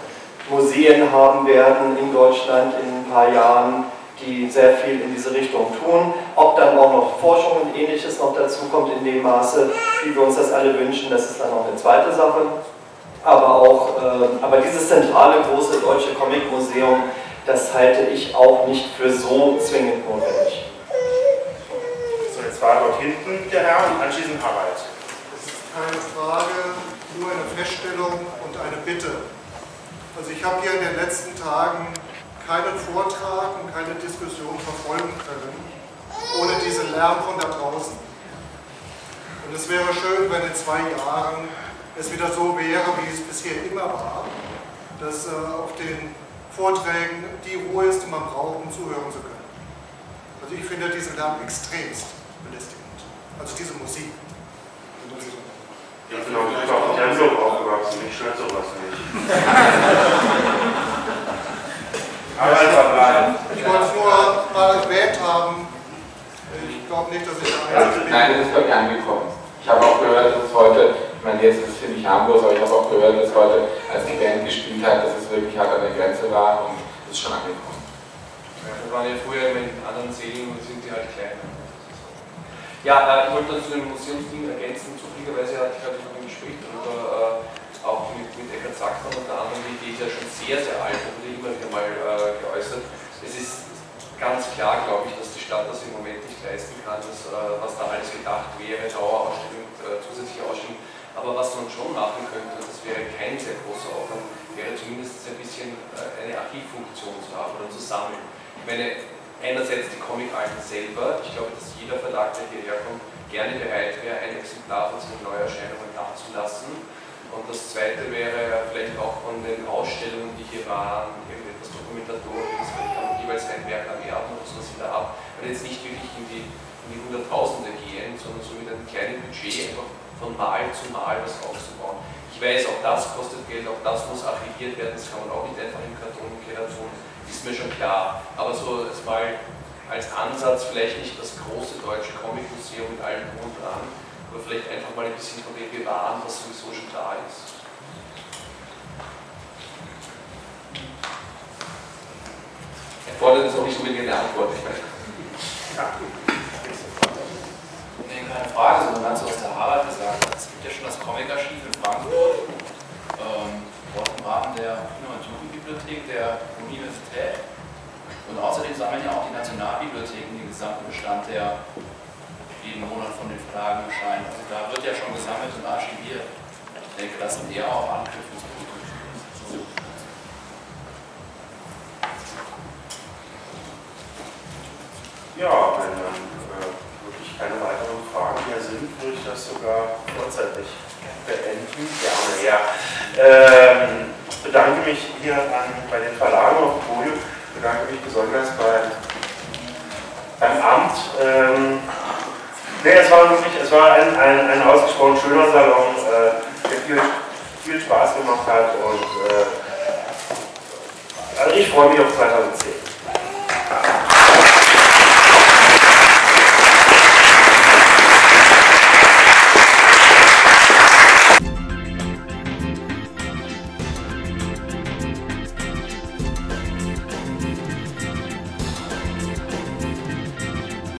[0.49, 3.85] Museen haben werden in Deutschland in ein paar Jahren,
[4.19, 6.13] die sehr viel in diese Richtung tun.
[6.35, 9.71] Ob dann auch noch Forschung und ähnliches noch dazu kommt in dem Maße,
[10.03, 12.41] wie wir uns das alle wünschen, das ist dann noch eine zweite Sache.
[13.23, 17.03] Aber auch, äh, aber dieses zentrale große deutsche Comic-Museum,
[17.45, 20.65] das halte ich auch nicht für so zwingend notwendig.
[22.35, 24.75] So, jetzt war dort hinten der Herr und anschließend Harald.
[24.75, 26.75] Das ist keine Frage,
[27.19, 29.11] nur eine Feststellung und eine Bitte.
[30.17, 31.87] Also ich habe hier in den letzten Tagen
[32.45, 35.55] keinen Vortrag und keine Diskussion verfolgen können,
[36.39, 37.97] ohne diesen Lärm von da draußen.
[39.47, 41.47] Und es wäre schön, wenn in zwei Jahren
[41.99, 44.25] es wieder so wäre, wie es bisher immer war,
[44.99, 46.15] dass äh, auf den
[46.55, 49.43] Vorträgen die Ruhe ist, die man braucht, um zuhören zu können.
[50.41, 52.07] Also ich finde diesen Lärm extremst
[52.43, 52.83] belästigend.
[53.39, 54.11] Also diese Musik.
[56.11, 58.97] Ja, genau, ich bin auch in Hamburg aufgewachsen, ich stört sowas nicht.
[62.37, 64.09] Aber ich wollte es nur
[64.53, 65.67] mal erwähnt haben.
[66.69, 68.13] Ich glaube nicht, dass ich der Einzige bin.
[68.13, 69.02] Nein, das ist glaube ich angekommen.
[77.13, 77.85] Ist schon angekommen.
[78.65, 81.45] Ja, wir waren ja früher immer in anderen Sälen und sind die halt kleiner.
[82.81, 84.97] Ja, äh, ich wollte dazu dem Museumsding ergänzen.
[84.97, 89.45] Zufälligerweise hatte ich heute noch ein Gespräch darüber, äh, auch mit, mit Eckhard Sackmann unter
[89.45, 92.81] anderem, die Idee ist ja schon sehr, sehr alt, wurde immer wieder mal äh, geäußert.
[93.21, 93.69] Es ist
[94.17, 97.61] ganz klar, glaube ich, dass die Stadt das im Moment nicht leisten kann, dass, äh,
[97.61, 100.81] was da alles gedacht wäre, Dauerausstellung, äh, zusätzliche Ausstellung.
[101.13, 104.25] Aber was man schon machen könnte, das wäre kein sehr großer Aufwand,
[104.55, 108.21] wäre zumindest ein bisschen äh, eine Archivfunktion zu haben oder zu sammeln.
[108.61, 108.97] Ich meine,
[109.43, 111.19] einerseits die Comic-Alten selber.
[111.19, 115.19] Ich glaube, dass jeder Verlag, der hierher kommt, gerne bereit wäre, ein Exemplar von seinen
[115.25, 116.71] Neuerscheinungen dazulassen.
[117.33, 122.93] Und das zweite wäre vielleicht auch von den Ausstellungen, die hier waren, irgendetwas Dokumentatorisches, vielleicht
[122.93, 126.13] kann man jeweils ein Werk am Erden oder sowas wieder ab, weil jetzt nicht wirklich
[126.13, 129.89] in die, in die Hunderttausende gehen, sondern so mit einem kleinen Budget einfach
[130.21, 132.05] von Mal zu Mal was aufzubauen.
[132.43, 135.55] Weiß, auch das kostet Geld, auch das muss archiviert werden, das kann man auch nicht
[135.55, 136.91] einfach im Karton tun
[137.33, 138.21] ist mir schon klar.
[138.37, 139.39] Aber so jetzt mal
[139.89, 143.83] als Ansatz vielleicht nicht das große deutsche Comic-Museum mit allem Drum und Dran,
[144.31, 147.59] aber vielleicht einfach mal ein bisschen von dem bewahren, was sowieso schon da ist.
[153.07, 154.79] Erfordert jetzt auch nicht unbedingt eine Antwort, ich meine.
[158.07, 160.25] Nee, keine Frage, sondern ganz was der Harald gesagt.
[160.35, 162.32] Es gibt ja schon das Comic-Archiv in Frankfurt.
[164.33, 167.45] Rahmen der Kinder- und Jugendbibliothek der Universität.
[168.25, 171.61] Und außerdem sammeln ja auch die Nationalbibliotheken den gesamten Bestand, der
[172.65, 174.25] jeden Monat von den Verlagen erscheint.
[174.25, 176.25] Also da wird ja schon gesammelt und archiviert.
[176.25, 178.73] Ich denke, das sind eher auch Anknüpfungspunkte.
[185.37, 186.73] Ja, wenn dann äh,
[187.05, 190.65] wirklich keine weiteren Fragen mehr sind, würde ich das sogar vorzeitig
[191.27, 191.85] beenden.
[192.01, 192.57] Gerne, ja.
[193.17, 194.12] Ähm,
[194.53, 197.17] bedanke mich hier an, bei den Verlagen auf dem Podium,
[197.55, 198.85] bedanke mich besonders bei,
[200.39, 200.93] beim Amt.
[201.19, 201.79] Ähm,
[202.83, 207.01] nee, es war wirklich, es war ein, ein, ein ausgesprochen schöner Salon, äh, der viel,
[207.65, 209.01] viel Spaß gemacht hat und
[209.31, 209.45] äh,
[211.41, 212.92] also ich freue mich auf 2010.